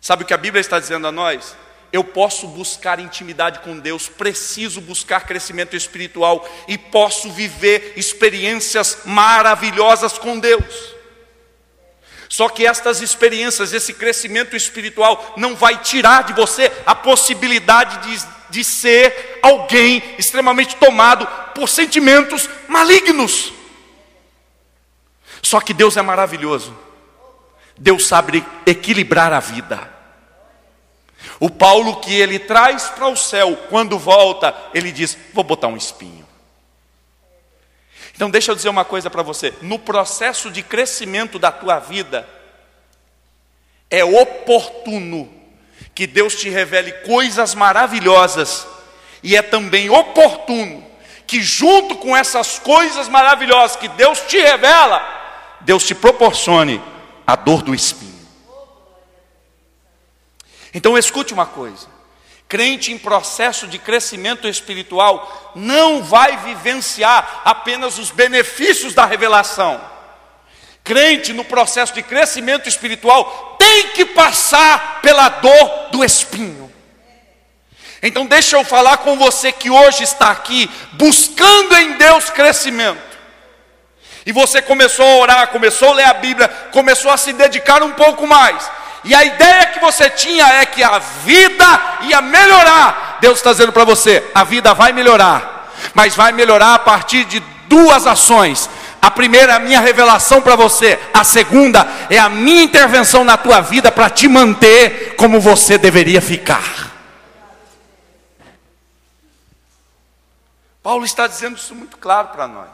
Sabe 0.00 0.22
o 0.22 0.26
que 0.26 0.32
a 0.32 0.38
Bíblia 0.38 0.62
está 0.62 0.80
dizendo 0.80 1.06
a 1.06 1.12
nós? 1.12 1.54
Eu 1.92 2.02
posso 2.02 2.48
buscar 2.48 2.98
intimidade 2.98 3.58
com 3.58 3.78
Deus, 3.78 4.08
preciso 4.08 4.80
buscar 4.80 5.26
crescimento 5.26 5.76
espiritual 5.76 6.48
e 6.66 6.78
posso 6.78 7.30
viver 7.30 7.92
experiências 7.94 9.00
maravilhosas 9.04 10.16
com 10.16 10.38
Deus. 10.38 10.94
Só 12.26 12.48
que 12.48 12.66
estas 12.66 13.02
experiências, 13.02 13.74
esse 13.74 13.92
crescimento 13.92 14.56
espiritual, 14.56 15.34
não 15.36 15.54
vai 15.54 15.76
tirar 15.82 16.24
de 16.24 16.32
você 16.32 16.72
a 16.86 16.94
possibilidade 16.94 17.98
de, 18.08 18.33
de 18.50 18.62
ser 18.64 19.40
alguém 19.42 20.02
extremamente 20.18 20.76
tomado 20.76 21.26
por 21.54 21.68
sentimentos 21.68 22.48
malignos. 22.68 23.52
Só 25.42 25.60
que 25.60 25.74
Deus 25.74 25.96
é 25.96 26.02
maravilhoso, 26.02 26.76
Deus 27.76 28.06
sabe 28.06 28.44
equilibrar 28.66 29.32
a 29.32 29.40
vida. 29.40 29.92
O 31.40 31.50
Paulo 31.50 32.00
que 32.00 32.14
ele 32.14 32.38
traz 32.38 32.84
para 32.90 33.08
o 33.08 33.16
céu, 33.16 33.56
quando 33.68 33.98
volta, 33.98 34.54
ele 34.72 34.92
diz: 34.92 35.16
Vou 35.32 35.44
botar 35.44 35.68
um 35.68 35.76
espinho. 35.76 36.24
Então, 38.14 38.30
deixa 38.30 38.52
eu 38.52 38.54
dizer 38.54 38.68
uma 38.68 38.84
coisa 38.84 39.10
para 39.10 39.22
você: 39.22 39.52
no 39.60 39.78
processo 39.78 40.50
de 40.50 40.62
crescimento 40.62 41.38
da 41.38 41.50
tua 41.50 41.78
vida, 41.78 42.28
é 43.90 44.04
oportuno 44.04 45.43
que 45.94 46.06
Deus 46.06 46.34
te 46.34 46.48
revele 46.48 46.92
coisas 46.92 47.54
maravilhosas, 47.54 48.66
e 49.22 49.36
é 49.36 49.42
também 49.42 49.88
oportuno 49.88 50.84
que, 51.26 51.40
junto 51.40 51.96
com 51.96 52.16
essas 52.16 52.58
coisas 52.58 53.08
maravilhosas 53.08 53.76
que 53.76 53.88
Deus 53.88 54.20
te 54.20 54.38
revela, 54.38 55.02
Deus 55.60 55.84
te 55.84 55.94
proporcione 55.94 56.82
a 57.26 57.36
dor 57.36 57.62
do 57.62 57.74
espinho. 57.74 58.12
Então, 60.74 60.98
escute 60.98 61.32
uma 61.32 61.46
coisa: 61.46 61.86
crente 62.48 62.92
em 62.92 62.98
processo 62.98 63.66
de 63.66 63.78
crescimento 63.78 64.46
espiritual 64.48 65.52
não 65.54 66.02
vai 66.02 66.36
vivenciar 66.38 67.42
apenas 67.44 67.98
os 67.98 68.10
benefícios 68.10 68.92
da 68.92 69.06
revelação. 69.06 69.93
Crente 70.84 71.32
no 71.32 71.44
processo 71.44 71.94
de 71.94 72.02
crescimento 72.02 72.68
espiritual 72.68 73.56
tem 73.58 73.88
que 73.88 74.04
passar 74.04 75.00
pela 75.00 75.30
dor 75.30 75.88
do 75.90 76.04
espinho. 76.04 76.70
Então, 78.02 78.26
deixa 78.26 78.56
eu 78.56 78.64
falar 78.64 78.98
com 78.98 79.16
você 79.16 79.50
que 79.50 79.70
hoje 79.70 80.04
está 80.04 80.30
aqui 80.30 80.70
buscando 80.92 81.74
em 81.74 81.94
Deus 81.94 82.28
crescimento. 82.28 83.14
E 84.26 84.32
você 84.32 84.60
começou 84.60 85.06
a 85.06 85.16
orar, 85.16 85.48
começou 85.48 85.90
a 85.90 85.94
ler 85.94 86.04
a 86.04 86.12
Bíblia, 86.12 86.48
começou 86.70 87.10
a 87.10 87.16
se 87.16 87.32
dedicar 87.32 87.82
um 87.82 87.92
pouco 87.92 88.26
mais. 88.26 88.70
E 89.04 89.14
a 89.14 89.24
ideia 89.24 89.66
que 89.66 89.80
você 89.80 90.10
tinha 90.10 90.46
é 90.46 90.66
que 90.66 90.82
a 90.82 90.98
vida 90.98 91.80
ia 92.02 92.20
melhorar. 92.20 93.18
Deus 93.22 93.38
está 93.38 93.52
dizendo 93.52 93.72
para 93.72 93.84
você: 93.84 94.22
a 94.34 94.44
vida 94.44 94.74
vai 94.74 94.92
melhorar, 94.92 95.72
mas 95.94 96.14
vai 96.14 96.32
melhorar 96.32 96.74
a 96.74 96.78
partir 96.78 97.24
de 97.24 97.40
duas 97.68 98.06
ações. 98.06 98.68
A 99.04 99.10
primeira 99.10 99.52
é 99.52 99.56
a 99.56 99.58
minha 99.58 99.80
revelação 99.80 100.40
para 100.40 100.56
você, 100.56 100.98
a 101.12 101.22
segunda 101.22 101.86
é 102.08 102.16
a 102.16 102.30
minha 102.30 102.62
intervenção 102.62 103.22
na 103.22 103.36
tua 103.36 103.60
vida 103.60 103.92
para 103.92 104.08
te 104.08 104.26
manter 104.26 105.14
como 105.16 105.38
você 105.38 105.76
deveria 105.76 106.22
ficar. 106.22 106.90
Paulo 110.82 111.04
está 111.04 111.26
dizendo 111.26 111.58
isso 111.58 111.74
muito 111.74 111.98
claro 111.98 112.28
para 112.28 112.48
nós. 112.48 112.70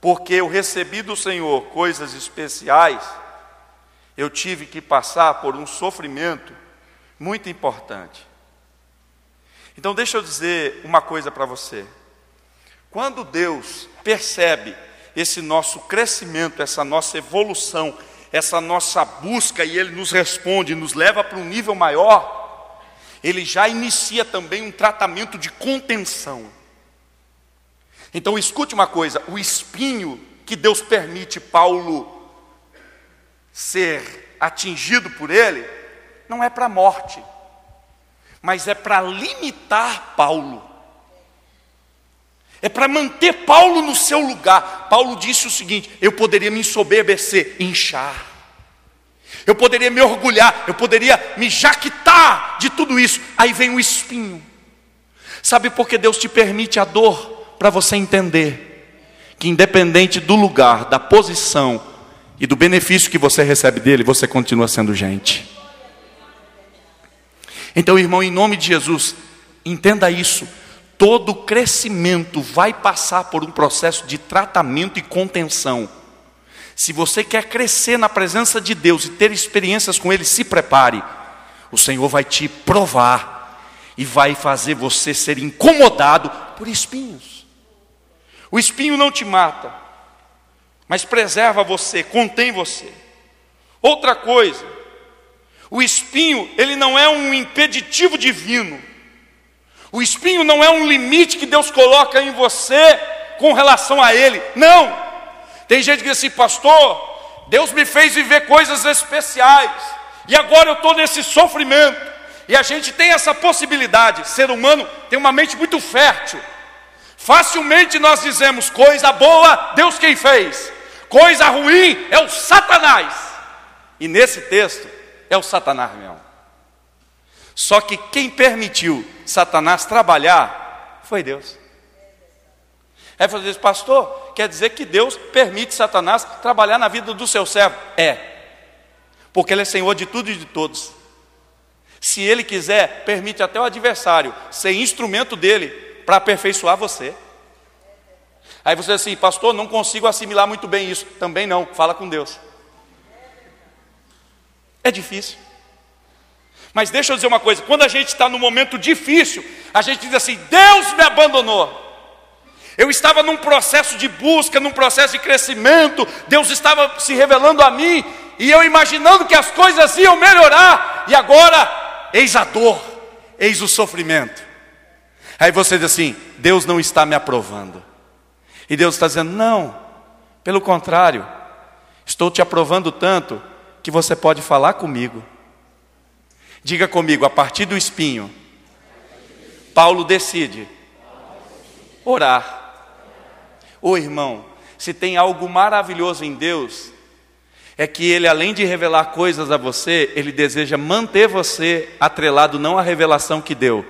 Porque 0.00 0.32
eu 0.32 0.48
recebi 0.48 1.02
do 1.02 1.14
Senhor 1.14 1.66
coisas 1.66 2.14
especiais 2.14 3.02
eu 4.16 4.30
tive 4.30 4.64
que 4.64 4.80
passar 4.80 5.34
por 5.34 5.54
um 5.54 5.66
sofrimento 5.66 6.54
muito 7.20 7.50
importante. 7.50 8.26
Então, 9.76 9.94
deixa 9.94 10.16
eu 10.16 10.22
dizer 10.22 10.80
uma 10.82 11.02
coisa 11.02 11.30
para 11.30 11.44
você. 11.44 11.86
Quando 12.90 13.22
Deus 13.22 13.87
percebe 14.02 14.76
esse 15.14 15.40
nosso 15.40 15.80
crescimento, 15.80 16.62
essa 16.62 16.84
nossa 16.84 17.18
evolução, 17.18 17.96
essa 18.32 18.60
nossa 18.60 19.04
busca 19.04 19.64
e 19.64 19.78
Ele 19.78 19.90
nos 19.90 20.10
responde, 20.10 20.74
nos 20.74 20.94
leva 20.94 21.24
para 21.24 21.38
um 21.38 21.44
nível 21.44 21.74
maior, 21.74 22.82
Ele 23.22 23.44
já 23.44 23.68
inicia 23.68 24.24
também 24.24 24.62
um 24.62 24.72
tratamento 24.72 25.36
de 25.38 25.50
contenção. 25.50 26.50
Então 28.12 28.38
escute 28.38 28.74
uma 28.74 28.86
coisa: 28.86 29.22
o 29.28 29.38
espinho 29.38 30.24
que 30.46 30.56
Deus 30.56 30.80
permite 30.80 31.38
Paulo 31.38 32.16
ser 33.52 34.36
atingido 34.40 35.10
por 35.10 35.30
ele, 35.30 35.68
não 36.28 36.42
é 36.42 36.48
para 36.48 36.66
a 36.66 36.68
morte, 36.68 37.22
mas 38.40 38.68
é 38.68 38.74
para 38.74 39.00
limitar 39.00 40.14
Paulo. 40.16 40.67
É 42.60 42.68
para 42.68 42.88
manter 42.88 43.32
Paulo 43.44 43.82
no 43.82 43.94
seu 43.94 44.20
lugar. 44.20 44.88
Paulo 44.88 45.16
disse 45.16 45.46
o 45.46 45.50
seguinte: 45.50 45.90
eu 46.00 46.12
poderia 46.12 46.50
me 46.50 46.60
ensoberbecer, 46.60 47.56
inchar. 47.60 48.26
Eu 49.46 49.54
poderia 49.54 49.90
me 49.90 50.00
orgulhar, 50.00 50.64
eu 50.66 50.74
poderia 50.74 51.34
me 51.36 51.48
jaquitar 51.48 52.58
de 52.58 52.70
tudo 52.70 52.98
isso. 52.98 53.20
Aí 53.36 53.52
vem 53.52 53.70
o 53.70 53.80
espinho. 53.80 54.42
Sabe 55.42 55.70
por 55.70 55.88
que 55.88 55.96
Deus 55.96 56.18
te 56.18 56.28
permite 56.28 56.80
a 56.80 56.84
dor? 56.84 57.36
Para 57.58 57.70
você 57.70 57.96
entender 57.96 58.96
que, 59.38 59.48
independente 59.48 60.20
do 60.20 60.34
lugar, 60.34 60.84
da 60.86 60.98
posição, 60.98 61.82
e 62.40 62.46
do 62.46 62.56
benefício 62.56 63.10
que 63.10 63.18
você 63.18 63.42
recebe 63.42 63.80
dele, 63.80 64.04
você 64.04 64.26
continua 64.26 64.68
sendo 64.68 64.94
gente. 64.94 65.48
Então, 67.74 67.98
irmão, 67.98 68.22
em 68.22 68.30
nome 68.30 68.56
de 68.56 68.66
Jesus, 68.66 69.14
entenda 69.64 70.10
isso. 70.10 70.46
Todo 70.98 71.32
crescimento 71.32 72.42
vai 72.42 72.74
passar 72.74 73.24
por 73.24 73.44
um 73.44 73.52
processo 73.52 74.04
de 74.04 74.18
tratamento 74.18 74.98
e 74.98 75.02
contenção. 75.02 75.88
Se 76.74 76.92
você 76.92 77.22
quer 77.22 77.44
crescer 77.44 77.96
na 77.96 78.08
presença 78.08 78.60
de 78.60 78.74
Deus 78.74 79.04
e 79.04 79.10
ter 79.10 79.30
experiências 79.30 79.96
com 79.96 80.12
Ele, 80.12 80.24
se 80.24 80.42
prepare. 80.42 81.02
O 81.70 81.78
Senhor 81.78 82.08
vai 82.08 82.24
te 82.24 82.48
provar 82.48 83.38
e 83.96 84.04
vai 84.04 84.34
fazer 84.34 84.74
você 84.74 85.14
ser 85.14 85.38
incomodado 85.38 86.30
por 86.56 86.66
espinhos. 86.66 87.46
O 88.50 88.58
espinho 88.58 88.96
não 88.96 89.10
te 89.12 89.24
mata, 89.24 89.72
mas 90.88 91.04
preserva 91.04 91.62
você, 91.62 92.02
contém 92.02 92.50
você. 92.50 92.92
Outra 93.80 94.16
coisa, 94.16 94.64
o 95.70 95.80
espinho, 95.80 96.50
ele 96.56 96.74
não 96.74 96.98
é 96.98 97.08
um 97.08 97.32
impeditivo 97.32 98.18
divino. 98.18 98.87
O 99.90 100.02
espinho 100.02 100.44
não 100.44 100.62
é 100.62 100.70
um 100.70 100.86
limite 100.86 101.38
que 101.38 101.46
Deus 101.46 101.70
coloca 101.70 102.20
em 102.20 102.32
você 102.32 102.98
com 103.38 103.52
relação 103.52 104.02
a 104.02 104.14
ele. 104.14 104.42
Não. 104.54 104.94
Tem 105.66 105.82
gente 105.82 105.98
que 105.98 106.08
diz 106.08 106.18
assim, 106.18 106.30
pastor, 106.30 107.46
Deus 107.48 107.72
me 107.72 107.84
fez 107.84 108.14
viver 108.14 108.46
coisas 108.46 108.84
especiais. 108.84 109.70
E 110.26 110.36
agora 110.36 110.70
eu 110.70 110.74
estou 110.74 110.94
nesse 110.94 111.22
sofrimento. 111.24 112.00
E 112.46 112.56
a 112.56 112.62
gente 112.62 112.92
tem 112.92 113.10
essa 113.10 113.34
possibilidade. 113.34 114.28
Ser 114.28 114.50
humano 114.50 114.86
tem 115.08 115.18
uma 115.18 115.32
mente 115.32 115.56
muito 115.56 115.80
fértil. 115.80 116.40
Facilmente 117.16 117.98
nós 117.98 118.22
dizemos 118.22 118.70
coisa 118.70 119.12
boa, 119.12 119.72
Deus 119.74 119.98
quem 119.98 120.14
fez. 120.14 120.72
Coisa 121.08 121.48
ruim 121.48 122.06
é 122.10 122.18
o 122.20 122.28
Satanás. 122.28 123.12
E 123.98 124.06
nesse 124.06 124.42
texto 124.42 124.88
é 125.28 125.36
o 125.36 125.42
Satanás 125.42 125.92
mesmo. 125.92 126.27
Só 127.58 127.80
que 127.80 127.96
quem 127.96 128.30
permitiu 128.30 129.04
Satanás 129.26 129.84
trabalhar 129.84 131.00
foi 131.02 131.24
Deus. 131.24 131.58
Aí 133.18 133.26
você 133.26 133.46
diz, 133.46 133.56
pastor, 133.56 134.32
quer 134.32 134.48
dizer 134.48 134.70
que 134.70 134.84
Deus 134.84 135.16
permite 135.16 135.74
Satanás 135.74 136.22
trabalhar 136.40 136.78
na 136.78 136.86
vida 136.86 137.12
do 137.12 137.26
seu 137.26 137.44
servo? 137.44 137.74
É, 137.96 138.16
porque 139.32 139.52
Ele 139.52 139.62
é 139.62 139.64
Senhor 139.64 139.92
de 139.96 140.06
tudo 140.06 140.30
e 140.30 140.36
de 140.36 140.44
todos. 140.44 140.92
Se 142.00 142.22
Ele 142.22 142.44
quiser, 142.44 143.04
permite 143.04 143.42
até 143.42 143.60
o 143.60 143.64
adversário 143.64 144.32
ser 144.52 144.70
instrumento 144.70 145.34
dele 145.34 145.70
para 146.06 146.18
aperfeiçoar 146.18 146.76
você. 146.76 147.12
Aí 148.64 148.76
você 148.76 148.92
diz 148.92 149.00
assim, 149.00 149.16
pastor, 149.16 149.52
não 149.52 149.66
consigo 149.66 150.06
assimilar 150.06 150.46
muito 150.46 150.68
bem 150.68 150.88
isso. 150.88 151.04
Também 151.18 151.44
não, 151.44 151.66
fala 151.66 151.92
com 151.92 152.08
Deus. 152.08 152.38
É 154.84 154.92
difícil. 154.92 155.47
Mas 156.72 156.90
deixa 156.90 157.12
eu 157.12 157.16
dizer 157.16 157.26
uma 157.26 157.40
coisa: 157.40 157.62
quando 157.62 157.82
a 157.82 157.88
gente 157.88 158.08
está 158.08 158.28
num 158.28 158.38
momento 158.38 158.78
difícil, 158.78 159.44
a 159.72 159.82
gente 159.82 160.00
diz 160.00 160.14
assim: 160.14 160.38
Deus 160.50 160.92
me 160.94 161.02
abandonou. 161.02 161.86
Eu 162.76 162.90
estava 162.90 163.22
num 163.24 163.36
processo 163.36 163.98
de 163.98 164.06
busca, 164.06 164.60
num 164.60 164.70
processo 164.70 165.14
de 165.14 165.18
crescimento, 165.18 166.06
Deus 166.28 166.48
estava 166.48 167.00
se 167.00 167.12
revelando 167.12 167.60
a 167.60 167.72
mim, 167.72 168.04
e 168.38 168.48
eu 168.50 168.62
imaginando 168.62 169.24
que 169.24 169.34
as 169.34 169.50
coisas 169.50 169.96
iam 169.98 170.14
melhorar, 170.14 171.04
e 171.08 171.14
agora, 171.14 172.08
eis 172.12 172.36
a 172.36 172.44
dor, 172.44 172.80
eis 173.36 173.60
o 173.60 173.66
sofrimento. 173.66 174.40
Aí 175.38 175.50
você 175.50 175.76
diz 175.76 175.86
assim: 175.86 176.16
Deus 176.38 176.64
não 176.64 176.78
está 176.78 177.04
me 177.04 177.14
aprovando. 177.14 177.82
E 178.70 178.76
Deus 178.76 178.94
está 178.94 179.06
dizendo: 179.06 179.32
não, 179.32 179.76
pelo 180.44 180.60
contrário, 180.60 181.26
estou 182.04 182.30
te 182.30 182.40
aprovando 182.40 182.92
tanto 182.92 183.42
que 183.82 183.90
você 183.90 184.14
pode 184.14 184.42
falar 184.42 184.74
comigo. 184.74 185.24
Diga 186.62 186.88
comigo, 186.88 187.24
a 187.24 187.30
partir 187.30 187.64
do 187.64 187.76
espinho, 187.76 188.30
Paulo 189.74 190.04
decide 190.04 190.66
orar. 192.04 192.56
Ô 193.80 193.96
irmão, 193.96 194.44
se 194.76 194.92
tem 194.92 195.16
algo 195.16 195.48
maravilhoso 195.48 196.24
em 196.24 196.34
Deus, 196.34 196.90
é 197.76 197.86
que 197.86 198.10
Ele, 198.10 198.26
além 198.26 198.52
de 198.52 198.64
revelar 198.64 199.06
coisas 199.12 199.52
a 199.52 199.56
você, 199.56 200.10
Ele 200.16 200.32
deseja 200.32 200.76
manter 200.76 201.28
você 201.28 201.88
atrelado 202.00 202.58
não 202.58 202.76
à 202.76 202.82
revelação 202.82 203.40
que 203.40 203.54
deu, 203.54 203.84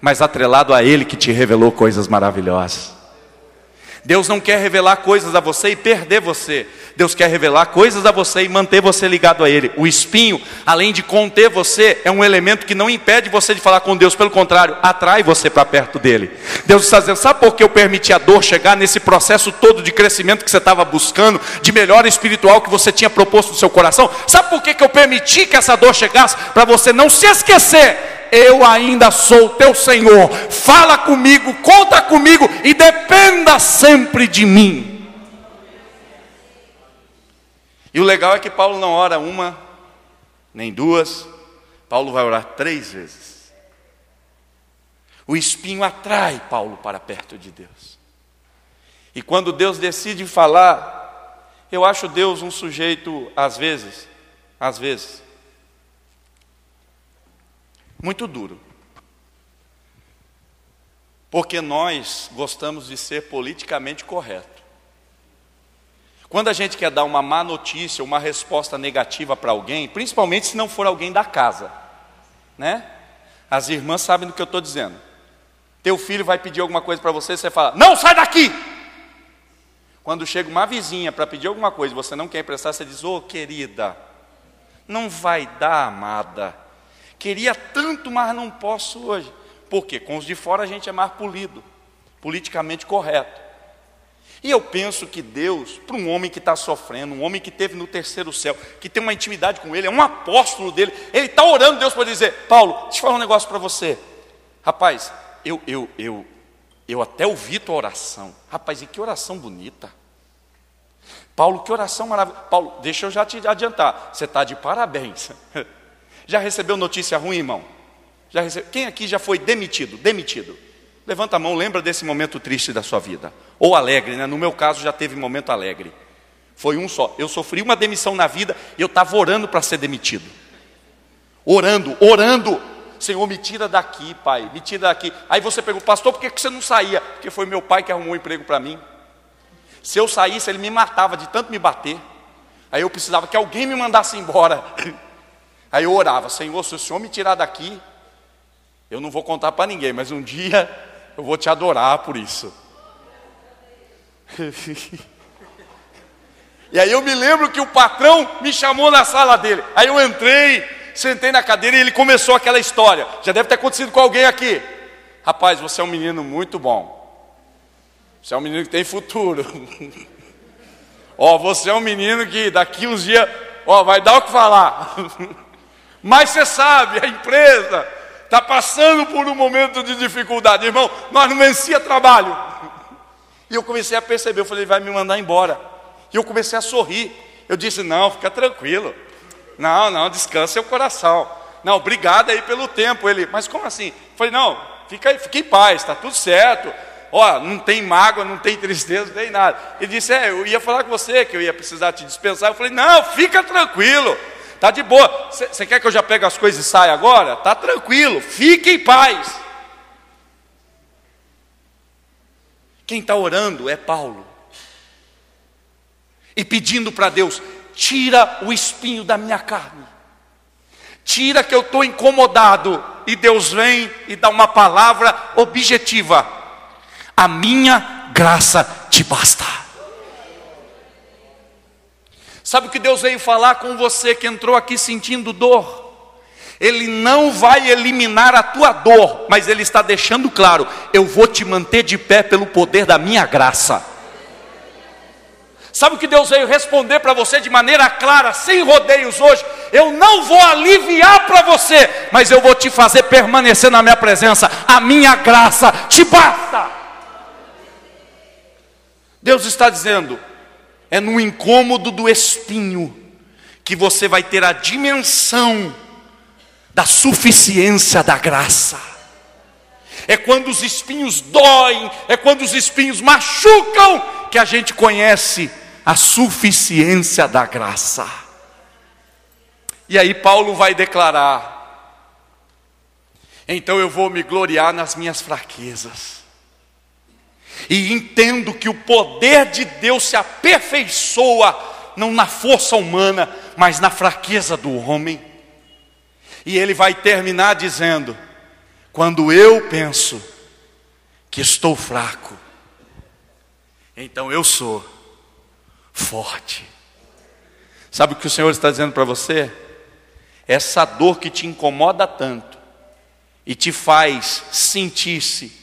mas 0.00 0.22
atrelado 0.22 0.72
a 0.72 0.82
Ele 0.82 1.04
que 1.04 1.16
te 1.16 1.32
revelou 1.32 1.72
coisas 1.72 2.06
maravilhosas. 2.06 2.91
Deus 4.04 4.26
não 4.26 4.40
quer 4.40 4.58
revelar 4.58 4.96
coisas 4.96 5.34
a 5.34 5.40
você 5.40 5.70
e 5.70 5.76
perder 5.76 6.20
você. 6.20 6.66
Deus 6.96 7.14
quer 7.14 7.30
revelar 7.30 7.66
coisas 7.66 8.04
a 8.04 8.10
você 8.10 8.42
e 8.42 8.48
manter 8.48 8.80
você 8.80 9.06
ligado 9.06 9.44
a 9.44 9.48
Ele. 9.48 9.70
O 9.76 9.86
espinho, 9.86 10.40
além 10.66 10.92
de 10.92 11.02
conter 11.02 11.48
você, 11.48 12.00
é 12.04 12.10
um 12.10 12.22
elemento 12.22 12.66
que 12.66 12.74
não 12.74 12.90
impede 12.90 13.30
você 13.30 13.54
de 13.54 13.60
falar 13.60 13.80
com 13.80 13.96
Deus, 13.96 14.14
pelo 14.14 14.28
contrário, 14.28 14.76
atrai 14.82 15.22
você 15.22 15.48
para 15.48 15.64
perto 15.64 15.98
dele. 15.98 16.30
Deus 16.66 16.82
está 16.82 16.98
dizendo: 16.98 17.16
sabe 17.16 17.40
por 17.40 17.54
que 17.54 17.62
eu 17.62 17.68
permiti 17.68 18.12
a 18.12 18.18
dor 18.18 18.42
chegar 18.42 18.76
nesse 18.76 18.98
processo 18.98 19.52
todo 19.52 19.82
de 19.82 19.92
crescimento 19.92 20.44
que 20.44 20.50
você 20.50 20.58
estava 20.58 20.84
buscando, 20.84 21.40
de 21.62 21.72
melhora 21.72 22.08
espiritual 22.08 22.60
que 22.60 22.68
você 22.68 22.90
tinha 22.90 23.08
proposto 23.08 23.52
no 23.52 23.58
seu 23.58 23.70
coração? 23.70 24.10
Sabe 24.26 24.50
por 24.50 24.60
que, 24.62 24.74
que 24.74 24.82
eu 24.82 24.88
permiti 24.88 25.46
que 25.46 25.56
essa 25.56 25.76
dor 25.76 25.94
chegasse? 25.94 26.36
Para 26.52 26.64
você 26.64 26.92
não 26.92 27.08
se 27.08 27.26
esquecer 27.26 28.11
eu 28.32 28.64
ainda 28.64 29.10
sou 29.10 29.50
teu 29.50 29.74
Senhor. 29.74 30.30
Fala 30.50 30.96
comigo, 30.96 31.52
conta 31.62 32.00
comigo 32.00 32.48
e 32.64 32.72
dependa 32.72 33.58
sempre 33.58 34.26
de 34.26 34.46
mim. 34.46 35.12
E 37.92 38.00
o 38.00 38.04
legal 38.04 38.34
é 38.34 38.38
que 38.38 38.48
Paulo 38.48 38.78
não 38.78 38.90
ora 38.90 39.18
uma, 39.18 39.58
nem 40.54 40.72
duas, 40.72 41.28
Paulo 41.90 42.10
vai 42.10 42.24
orar 42.24 42.44
três 42.56 42.92
vezes. 42.92 43.52
O 45.26 45.36
espinho 45.36 45.84
atrai 45.84 46.40
Paulo 46.48 46.78
para 46.78 46.98
perto 46.98 47.36
de 47.36 47.50
Deus. 47.50 47.98
E 49.14 49.20
quando 49.20 49.52
Deus 49.52 49.76
decide 49.76 50.26
falar, 50.26 51.52
eu 51.70 51.84
acho 51.84 52.08
Deus 52.08 52.40
um 52.40 52.50
sujeito, 52.50 53.30
às 53.36 53.58
vezes, 53.58 54.08
às 54.58 54.78
vezes, 54.78 55.22
muito 58.02 58.26
duro. 58.26 58.60
Porque 61.30 61.62
nós 61.62 62.28
gostamos 62.34 62.88
de 62.88 62.96
ser 62.96 63.28
politicamente 63.28 64.04
correto. 64.04 64.62
Quando 66.28 66.48
a 66.48 66.52
gente 66.52 66.76
quer 66.76 66.90
dar 66.90 67.04
uma 67.04 67.22
má 67.22 67.44
notícia, 67.44 68.02
uma 68.02 68.18
resposta 68.18 68.76
negativa 68.76 69.36
para 69.36 69.52
alguém, 69.52 69.88
principalmente 69.88 70.48
se 70.48 70.56
não 70.56 70.68
for 70.68 70.86
alguém 70.86 71.12
da 71.12 71.24
casa, 71.24 71.70
né? 72.58 72.86
As 73.50 73.68
irmãs 73.68 74.00
sabem 74.00 74.26
do 74.26 74.34
que 74.34 74.40
eu 74.40 74.44
estou 74.44 74.60
dizendo. 74.60 74.98
Teu 75.82 75.98
filho 75.98 76.24
vai 76.24 76.38
pedir 76.38 76.60
alguma 76.60 76.80
coisa 76.80 77.02
para 77.02 77.12
você, 77.12 77.36
você 77.36 77.50
fala: 77.50 77.76
Não, 77.76 77.94
sai 77.96 78.14
daqui! 78.14 78.50
Quando 80.02 80.26
chega 80.26 80.48
uma 80.48 80.66
vizinha 80.66 81.12
para 81.12 81.26
pedir 81.26 81.48
alguma 81.48 81.70
coisa 81.70 81.92
e 81.92 81.94
você 81.94 82.16
não 82.16 82.26
quer 82.26 82.40
emprestar, 82.40 82.72
você 82.72 82.84
diz: 82.84 83.04
Ô 83.04 83.16
oh, 83.16 83.20
querida, 83.20 83.96
não 84.88 85.10
vai 85.10 85.46
dar, 85.58 85.88
amada. 85.88 86.61
Queria 87.18 87.54
tanto, 87.54 88.10
mas 88.10 88.34
não 88.34 88.50
posso 88.50 89.06
hoje. 89.06 89.32
Por 89.70 89.86
quê? 89.86 89.98
Com 89.98 90.16
os 90.16 90.24
de 90.24 90.34
fora 90.34 90.64
a 90.64 90.66
gente 90.66 90.88
é 90.88 90.92
mais 90.92 91.12
polido, 91.12 91.62
politicamente 92.20 92.84
correto. 92.84 93.40
E 94.42 94.50
eu 94.50 94.60
penso 94.60 95.06
que 95.06 95.22
Deus, 95.22 95.78
para 95.86 95.96
um 95.96 96.10
homem 96.10 96.30
que 96.30 96.40
está 96.40 96.56
sofrendo, 96.56 97.14
um 97.14 97.22
homem 97.22 97.40
que 97.40 97.50
teve 97.50 97.76
no 97.76 97.86
terceiro 97.86 98.32
céu, 98.32 98.56
que 98.80 98.88
tem 98.88 99.00
uma 99.00 99.12
intimidade 99.12 99.60
com 99.60 99.74
Ele, 99.74 99.86
é 99.86 99.90
um 99.90 100.02
apóstolo 100.02 100.72
dele, 100.72 100.92
ele 101.12 101.26
está 101.26 101.44
orando 101.44 101.78
Deus 101.78 101.94
para 101.94 102.04
dizer: 102.04 102.32
Paulo, 102.48 102.74
deixa 102.82 102.98
eu 102.98 103.02
falar 103.02 103.14
um 103.14 103.18
negócio 103.18 103.48
para 103.48 103.58
você. 103.58 103.96
Rapaz, 104.64 105.12
eu, 105.44 105.60
eu, 105.64 105.88
eu, 105.96 106.26
eu 106.88 107.00
até 107.00 107.24
ouvi 107.24 107.60
tua 107.60 107.76
oração. 107.76 108.34
Rapaz, 108.50 108.82
e 108.82 108.86
que 108.86 109.00
oração 109.00 109.38
bonita. 109.38 109.92
Paulo, 111.36 111.62
que 111.62 111.72
oração 111.72 112.08
maravilhosa. 112.08 112.44
Paulo, 112.46 112.74
deixa 112.82 113.06
eu 113.06 113.10
já 113.10 113.24
te 113.24 113.46
adiantar, 113.46 114.10
você 114.12 114.24
está 114.24 114.42
de 114.42 114.56
parabéns. 114.56 115.30
Já 116.26 116.38
recebeu 116.38 116.76
notícia 116.76 117.18
ruim, 117.18 117.38
irmão? 117.38 117.64
Já 118.30 118.40
recebe... 118.40 118.66
Quem 118.70 118.86
aqui 118.86 119.06
já 119.06 119.18
foi 119.18 119.38
demitido? 119.38 119.96
Demitido. 119.96 120.56
Levanta 121.06 121.36
a 121.36 121.38
mão, 121.38 121.54
lembra 121.54 121.82
desse 121.82 122.04
momento 122.04 122.38
triste 122.38 122.72
da 122.72 122.82
sua 122.82 122.98
vida. 122.98 123.32
Ou 123.58 123.74
alegre, 123.74 124.16
né? 124.16 124.26
No 124.26 124.38
meu 124.38 124.52
caso 124.52 124.80
já 124.80 124.92
teve 124.92 125.16
momento 125.16 125.50
alegre. 125.50 125.92
Foi 126.54 126.76
um 126.76 126.88
só. 126.88 127.14
Eu 127.18 127.28
sofri 127.28 127.60
uma 127.60 127.74
demissão 127.74 128.14
na 128.14 128.26
vida 128.26 128.56
e 128.78 128.82
eu 128.82 128.86
estava 128.86 129.16
orando 129.16 129.48
para 129.48 129.60
ser 129.62 129.78
demitido. 129.78 130.24
Orando, 131.44 131.96
orando. 132.00 132.60
Senhor, 133.00 133.26
me 133.26 133.36
tira 133.36 133.66
daqui, 133.68 134.14
pai, 134.22 134.48
me 134.54 134.60
tira 134.60 134.82
daqui. 134.82 135.12
Aí 135.28 135.40
você 135.40 135.60
pergunta, 135.60 135.84
pastor, 135.84 136.12
por 136.12 136.20
que 136.20 136.40
você 136.40 136.48
não 136.48 136.62
saía? 136.62 137.00
Porque 137.00 137.30
foi 137.30 137.46
meu 137.46 137.60
pai 137.60 137.82
que 137.82 137.90
arrumou 137.90 138.12
um 138.12 138.16
emprego 138.16 138.44
para 138.44 138.60
mim. 138.60 138.78
Se 139.82 139.98
eu 139.98 140.06
saísse, 140.06 140.48
ele 140.48 140.58
me 140.58 140.70
matava 140.70 141.16
de 141.16 141.28
tanto 141.28 141.50
me 141.50 141.58
bater. 141.58 141.98
Aí 142.70 142.82
eu 142.82 142.88
precisava 142.88 143.26
que 143.26 143.36
alguém 143.36 143.66
me 143.66 143.74
mandasse 143.74 144.16
embora. 144.16 144.62
Aí 145.72 145.84
eu 145.84 145.94
orava, 145.94 146.28
Senhor, 146.28 146.62
se 146.62 146.74
o 146.74 146.78
Senhor 146.78 147.00
me 147.00 147.08
tirar 147.08 147.34
daqui, 147.34 147.80
eu 148.90 149.00
não 149.00 149.10
vou 149.10 149.24
contar 149.24 149.52
para 149.52 149.66
ninguém, 149.66 149.90
mas 149.90 150.10
um 150.10 150.20
dia 150.20 150.68
eu 151.16 151.24
vou 151.24 151.38
te 151.38 151.48
adorar 151.48 152.00
por 152.00 152.14
isso. 152.14 152.52
e 156.70 156.78
aí 156.78 156.92
eu 156.92 157.00
me 157.00 157.14
lembro 157.14 157.50
que 157.50 157.58
o 157.58 157.66
patrão 157.66 158.28
me 158.42 158.52
chamou 158.52 158.90
na 158.90 159.02
sala 159.02 159.38
dele. 159.38 159.64
Aí 159.74 159.86
eu 159.86 159.98
entrei, 159.98 160.62
sentei 160.94 161.32
na 161.32 161.42
cadeira 161.42 161.78
e 161.78 161.80
ele 161.80 161.90
começou 161.90 162.34
aquela 162.34 162.58
história. 162.58 163.06
Já 163.22 163.32
deve 163.32 163.48
ter 163.48 163.54
acontecido 163.54 163.90
com 163.90 164.00
alguém 164.00 164.26
aqui. 164.26 164.60
Rapaz, 165.24 165.58
você 165.58 165.80
é 165.80 165.84
um 165.84 165.86
menino 165.86 166.22
muito 166.22 166.58
bom. 166.58 167.00
Você 168.22 168.34
é 168.34 168.36
um 168.36 168.42
menino 168.42 168.62
que 168.62 168.70
tem 168.70 168.84
futuro. 168.84 169.42
ó, 171.16 171.38
você 171.38 171.70
é 171.70 171.74
um 171.74 171.80
menino 171.80 172.26
que 172.26 172.50
daqui 172.50 172.86
uns 172.86 173.04
dias, 173.04 173.26
ó, 173.66 173.82
vai 173.82 174.02
dar 174.02 174.18
o 174.18 174.22
que 174.22 174.30
falar. 174.30 174.94
Mas 176.02 176.30
você 176.30 176.44
sabe, 176.44 177.00
a 177.02 177.06
empresa 177.06 177.86
está 178.24 178.40
passando 178.40 179.06
por 179.06 179.26
um 179.26 179.34
momento 179.34 179.82
de 179.82 179.94
dificuldade. 179.94 180.66
Irmão, 180.66 180.90
nós 181.10 181.28
não 181.28 181.36
vencia 181.36 181.78
trabalho. 181.78 182.36
E 183.48 183.54
eu 183.54 183.62
comecei 183.62 183.96
a 183.96 184.02
perceber, 184.02 184.40
eu 184.40 184.44
falei, 184.46 184.64
vai 184.64 184.80
me 184.80 184.90
mandar 184.90 185.18
embora. 185.18 185.60
E 186.12 186.16
eu 186.16 186.24
comecei 186.24 186.58
a 186.58 186.62
sorrir. 186.62 187.12
Eu 187.48 187.56
disse, 187.56 187.82
não, 187.82 188.10
fica 188.10 188.30
tranquilo. 188.30 188.94
Não, 189.58 189.90
não, 189.90 190.08
descansa 190.08 190.54
seu 190.54 190.64
coração. 190.64 191.30
Não, 191.62 191.76
obrigado 191.76 192.30
aí 192.30 192.42
pelo 192.42 192.66
tempo. 192.66 193.08
Ele, 193.08 193.28
mas 193.30 193.46
como 193.46 193.66
assim? 193.66 193.88
Eu 193.88 194.16
falei, 194.16 194.32
não, 194.32 194.58
fica, 194.88 195.16
fica 195.18 195.38
em 195.38 195.44
paz, 195.44 195.82
está 195.82 195.94
tudo 195.94 196.14
certo. 196.14 196.72
Ó, 197.12 197.38
não 197.40 197.58
tem 197.58 197.82
mágoa, 197.82 198.24
não 198.24 198.38
tem 198.38 198.56
tristeza, 198.56 199.06
não 199.06 199.14
tem 199.14 199.30
nada. 199.30 199.58
Ele 199.78 199.92
disse, 199.92 200.14
é, 200.14 200.30
eu 200.30 200.46
ia 200.46 200.58
falar 200.58 200.84
com 200.84 200.90
você 200.90 201.26
que 201.26 201.36
eu 201.36 201.42
ia 201.42 201.52
precisar 201.52 201.92
te 201.92 202.06
dispensar. 202.06 202.50
Eu 202.50 202.54
falei, 202.54 202.72
não, 202.72 203.04
fica 203.04 203.42
tranquilo. 203.42 204.16
Tá 204.62 204.70
de 204.70 204.80
boa. 204.84 205.28
Você 205.32 205.66
quer 205.66 205.80
que 205.80 205.88
eu 205.88 205.90
já 205.90 206.04
pegue 206.04 206.24
as 206.24 206.38
coisas 206.38 206.64
e 206.64 206.68
saia 206.68 206.92
agora? 206.92 207.34
Tá 207.34 207.52
tranquilo, 207.52 208.20
fique 208.20 208.70
em 208.70 208.78
paz. 208.78 209.34
Quem 212.86 213.00
está 213.00 213.16
orando 213.16 213.68
é 213.68 213.76
Paulo. 213.76 214.24
E 216.36 216.44
pedindo 216.44 216.92
para 216.92 217.08
Deus: 217.08 217.42
tira 217.74 218.38
o 218.42 218.52
espinho 218.52 219.02
da 219.02 219.18
minha 219.18 219.40
carne. 219.40 219.84
Tira 221.04 221.42
que 221.42 221.56
eu 221.56 221.62
estou 221.62 221.82
incomodado. 221.82 222.84
E 223.04 223.16
Deus 223.16 223.52
vem 223.52 223.90
e 224.06 224.14
dá 224.14 224.28
uma 224.28 224.46
palavra 224.46 225.32
objetiva: 225.34 226.24
a 227.16 227.26
minha 227.26 228.10
graça 228.12 228.86
te 228.88 229.02
basta. 229.02 229.61
Sabe 232.52 232.66
o 232.66 232.70
que 232.70 232.78
Deus 232.78 233.00
veio 233.00 233.18
falar 233.18 233.54
com 233.54 233.78
você 233.78 234.14
que 234.14 234.26
entrou 234.26 234.54
aqui 234.54 234.76
sentindo 234.76 235.32
dor? 235.32 235.90
Ele 236.60 236.86
não 236.86 237.32
vai 237.32 237.70
eliminar 237.70 238.34
a 238.34 238.42
tua 238.42 238.72
dor, 238.72 239.24
mas 239.26 239.48
Ele 239.48 239.62
está 239.62 239.80
deixando 239.80 240.30
claro: 240.30 240.68
eu 240.92 241.06
vou 241.06 241.26
te 241.26 241.46
manter 241.46 241.82
de 241.82 241.96
pé 241.96 242.22
pelo 242.22 242.44
poder 242.44 242.84
da 242.84 242.98
minha 242.98 243.24
graça. 243.24 243.82
Sabe 245.72 245.96
o 245.96 245.98
que 245.98 246.06
Deus 246.06 246.28
veio 246.28 246.46
responder 246.46 247.00
para 247.00 247.14
você 247.14 247.40
de 247.40 247.48
maneira 247.48 247.88
clara, 247.88 248.34
sem 248.34 248.62
rodeios 248.62 249.18
hoje? 249.18 249.42
Eu 249.72 249.90
não 249.92 250.24
vou 250.24 250.38
aliviar 250.38 251.24
para 251.26 251.40
você, 251.40 251.88
mas 252.12 252.30
eu 252.30 252.42
vou 252.42 252.54
te 252.54 252.68
fazer 252.68 253.04
permanecer 253.04 253.70
na 253.70 253.82
minha 253.82 253.96
presença. 253.96 254.50
A 254.68 254.78
minha 254.78 255.14
graça 255.14 255.72
te 255.88 256.04
basta. 256.04 256.70
Deus 259.22 259.46
está 259.46 259.70
dizendo: 259.70 260.20
é 260.92 261.00
no 261.00 261.18
incômodo 261.18 261.90
do 261.90 262.06
espinho 262.06 262.94
que 263.64 263.74
você 263.74 264.06
vai 264.06 264.22
ter 264.22 264.44
a 264.44 264.52
dimensão 264.52 265.74
da 266.74 266.84
suficiência 266.84 268.02
da 268.02 268.18
graça. 268.18 268.78
É 270.06 270.18
quando 270.18 270.48
os 270.48 270.62
espinhos 270.62 271.22
doem, 271.22 271.90
é 272.08 272.14
quando 272.14 272.42
os 272.42 272.52
espinhos 272.52 273.00
machucam, 273.00 274.28
que 274.30 274.38
a 274.38 274.44
gente 274.44 274.74
conhece 274.74 275.50
a 275.82 275.96
suficiência 275.96 277.26
da 277.26 277.46
graça. 277.46 278.06
E 279.88 279.98
aí 279.98 280.12
Paulo 280.12 280.54
vai 280.54 280.74
declarar: 280.74 282.04
então 283.48 283.78
eu 283.78 283.88
vou 283.88 284.10
me 284.10 284.22
gloriar 284.22 284.74
nas 284.74 284.94
minhas 284.94 285.22
fraquezas 285.22 286.21
e 287.68 287.92
entendo 287.92 288.54
que 288.54 288.68
o 288.68 288.74
poder 288.74 289.46
de 289.46 289.64
Deus 289.64 290.04
se 290.04 290.16
aperfeiçoa 290.16 291.70
não 291.96 292.12
na 292.12 292.26
força 292.26 292.76
humana, 292.76 293.28
mas 293.56 293.80
na 293.80 293.90
fraqueza 293.90 294.56
do 294.56 294.74
homem. 294.74 295.20
E 296.44 296.58
ele 296.58 296.74
vai 296.74 296.94
terminar 296.94 297.54
dizendo: 297.54 298.16
quando 298.92 299.32
eu 299.32 299.68
penso 299.68 300.22
que 301.30 301.40
estou 301.40 301.76
fraco, 301.76 302.36
então 303.96 304.32
eu 304.32 304.42
sou 304.42 304.84
forte. 305.92 306.66
Sabe 307.90 308.14
o 308.14 308.16
que 308.16 308.26
o 308.26 308.30
Senhor 308.30 308.50
está 308.50 308.70
dizendo 308.70 308.92
para 308.92 309.04
você? 309.04 309.52
Essa 310.48 310.84
dor 310.84 311.18
que 311.18 311.30
te 311.30 311.46
incomoda 311.46 312.06
tanto 312.06 312.58
e 313.46 313.54
te 313.54 313.70
faz 313.70 314.42
sentir-se 314.50 315.61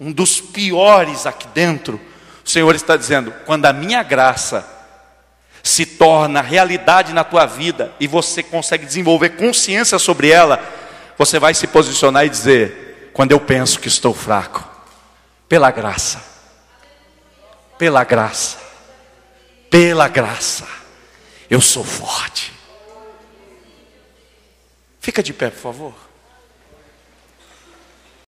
um 0.00 0.10
dos 0.10 0.40
piores 0.40 1.26
aqui 1.26 1.46
dentro, 1.48 2.00
o 2.42 2.48
Senhor 2.48 2.74
está 2.74 2.96
dizendo: 2.96 3.32
quando 3.44 3.66
a 3.66 3.72
minha 3.72 4.02
graça 4.02 4.66
se 5.62 5.84
torna 5.84 6.40
realidade 6.40 7.12
na 7.12 7.22
tua 7.22 7.44
vida 7.44 7.92
e 8.00 8.06
você 8.06 8.42
consegue 8.42 8.86
desenvolver 8.86 9.30
consciência 9.30 9.98
sobre 9.98 10.30
ela, 10.30 10.58
você 11.18 11.38
vai 11.38 11.52
se 11.52 11.66
posicionar 11.66 12.24
e 12.24 12.30
dizer: 12.30 13.10
quando 13.12 13.32
eu 13.32 13.40
penso 13.40 13.78
que 13.78 13.88
estou 13.88 14.14
fraco, 14.14 14.66
pela 15.46 15.70
graça, 15.70 16.24
pela 17.76 18.02
graça, 18.02 18.56
pela 19.68 20.08
graça, 20.08 20.66
eu 21.50 21.60
sou 21.60 21.84
forte. 21.84 22.52
Fica 24.98 25.22
de 25.22 25.32
pé, 25.32 25.50
por 25.50 25.60
favor. 25.60 26.09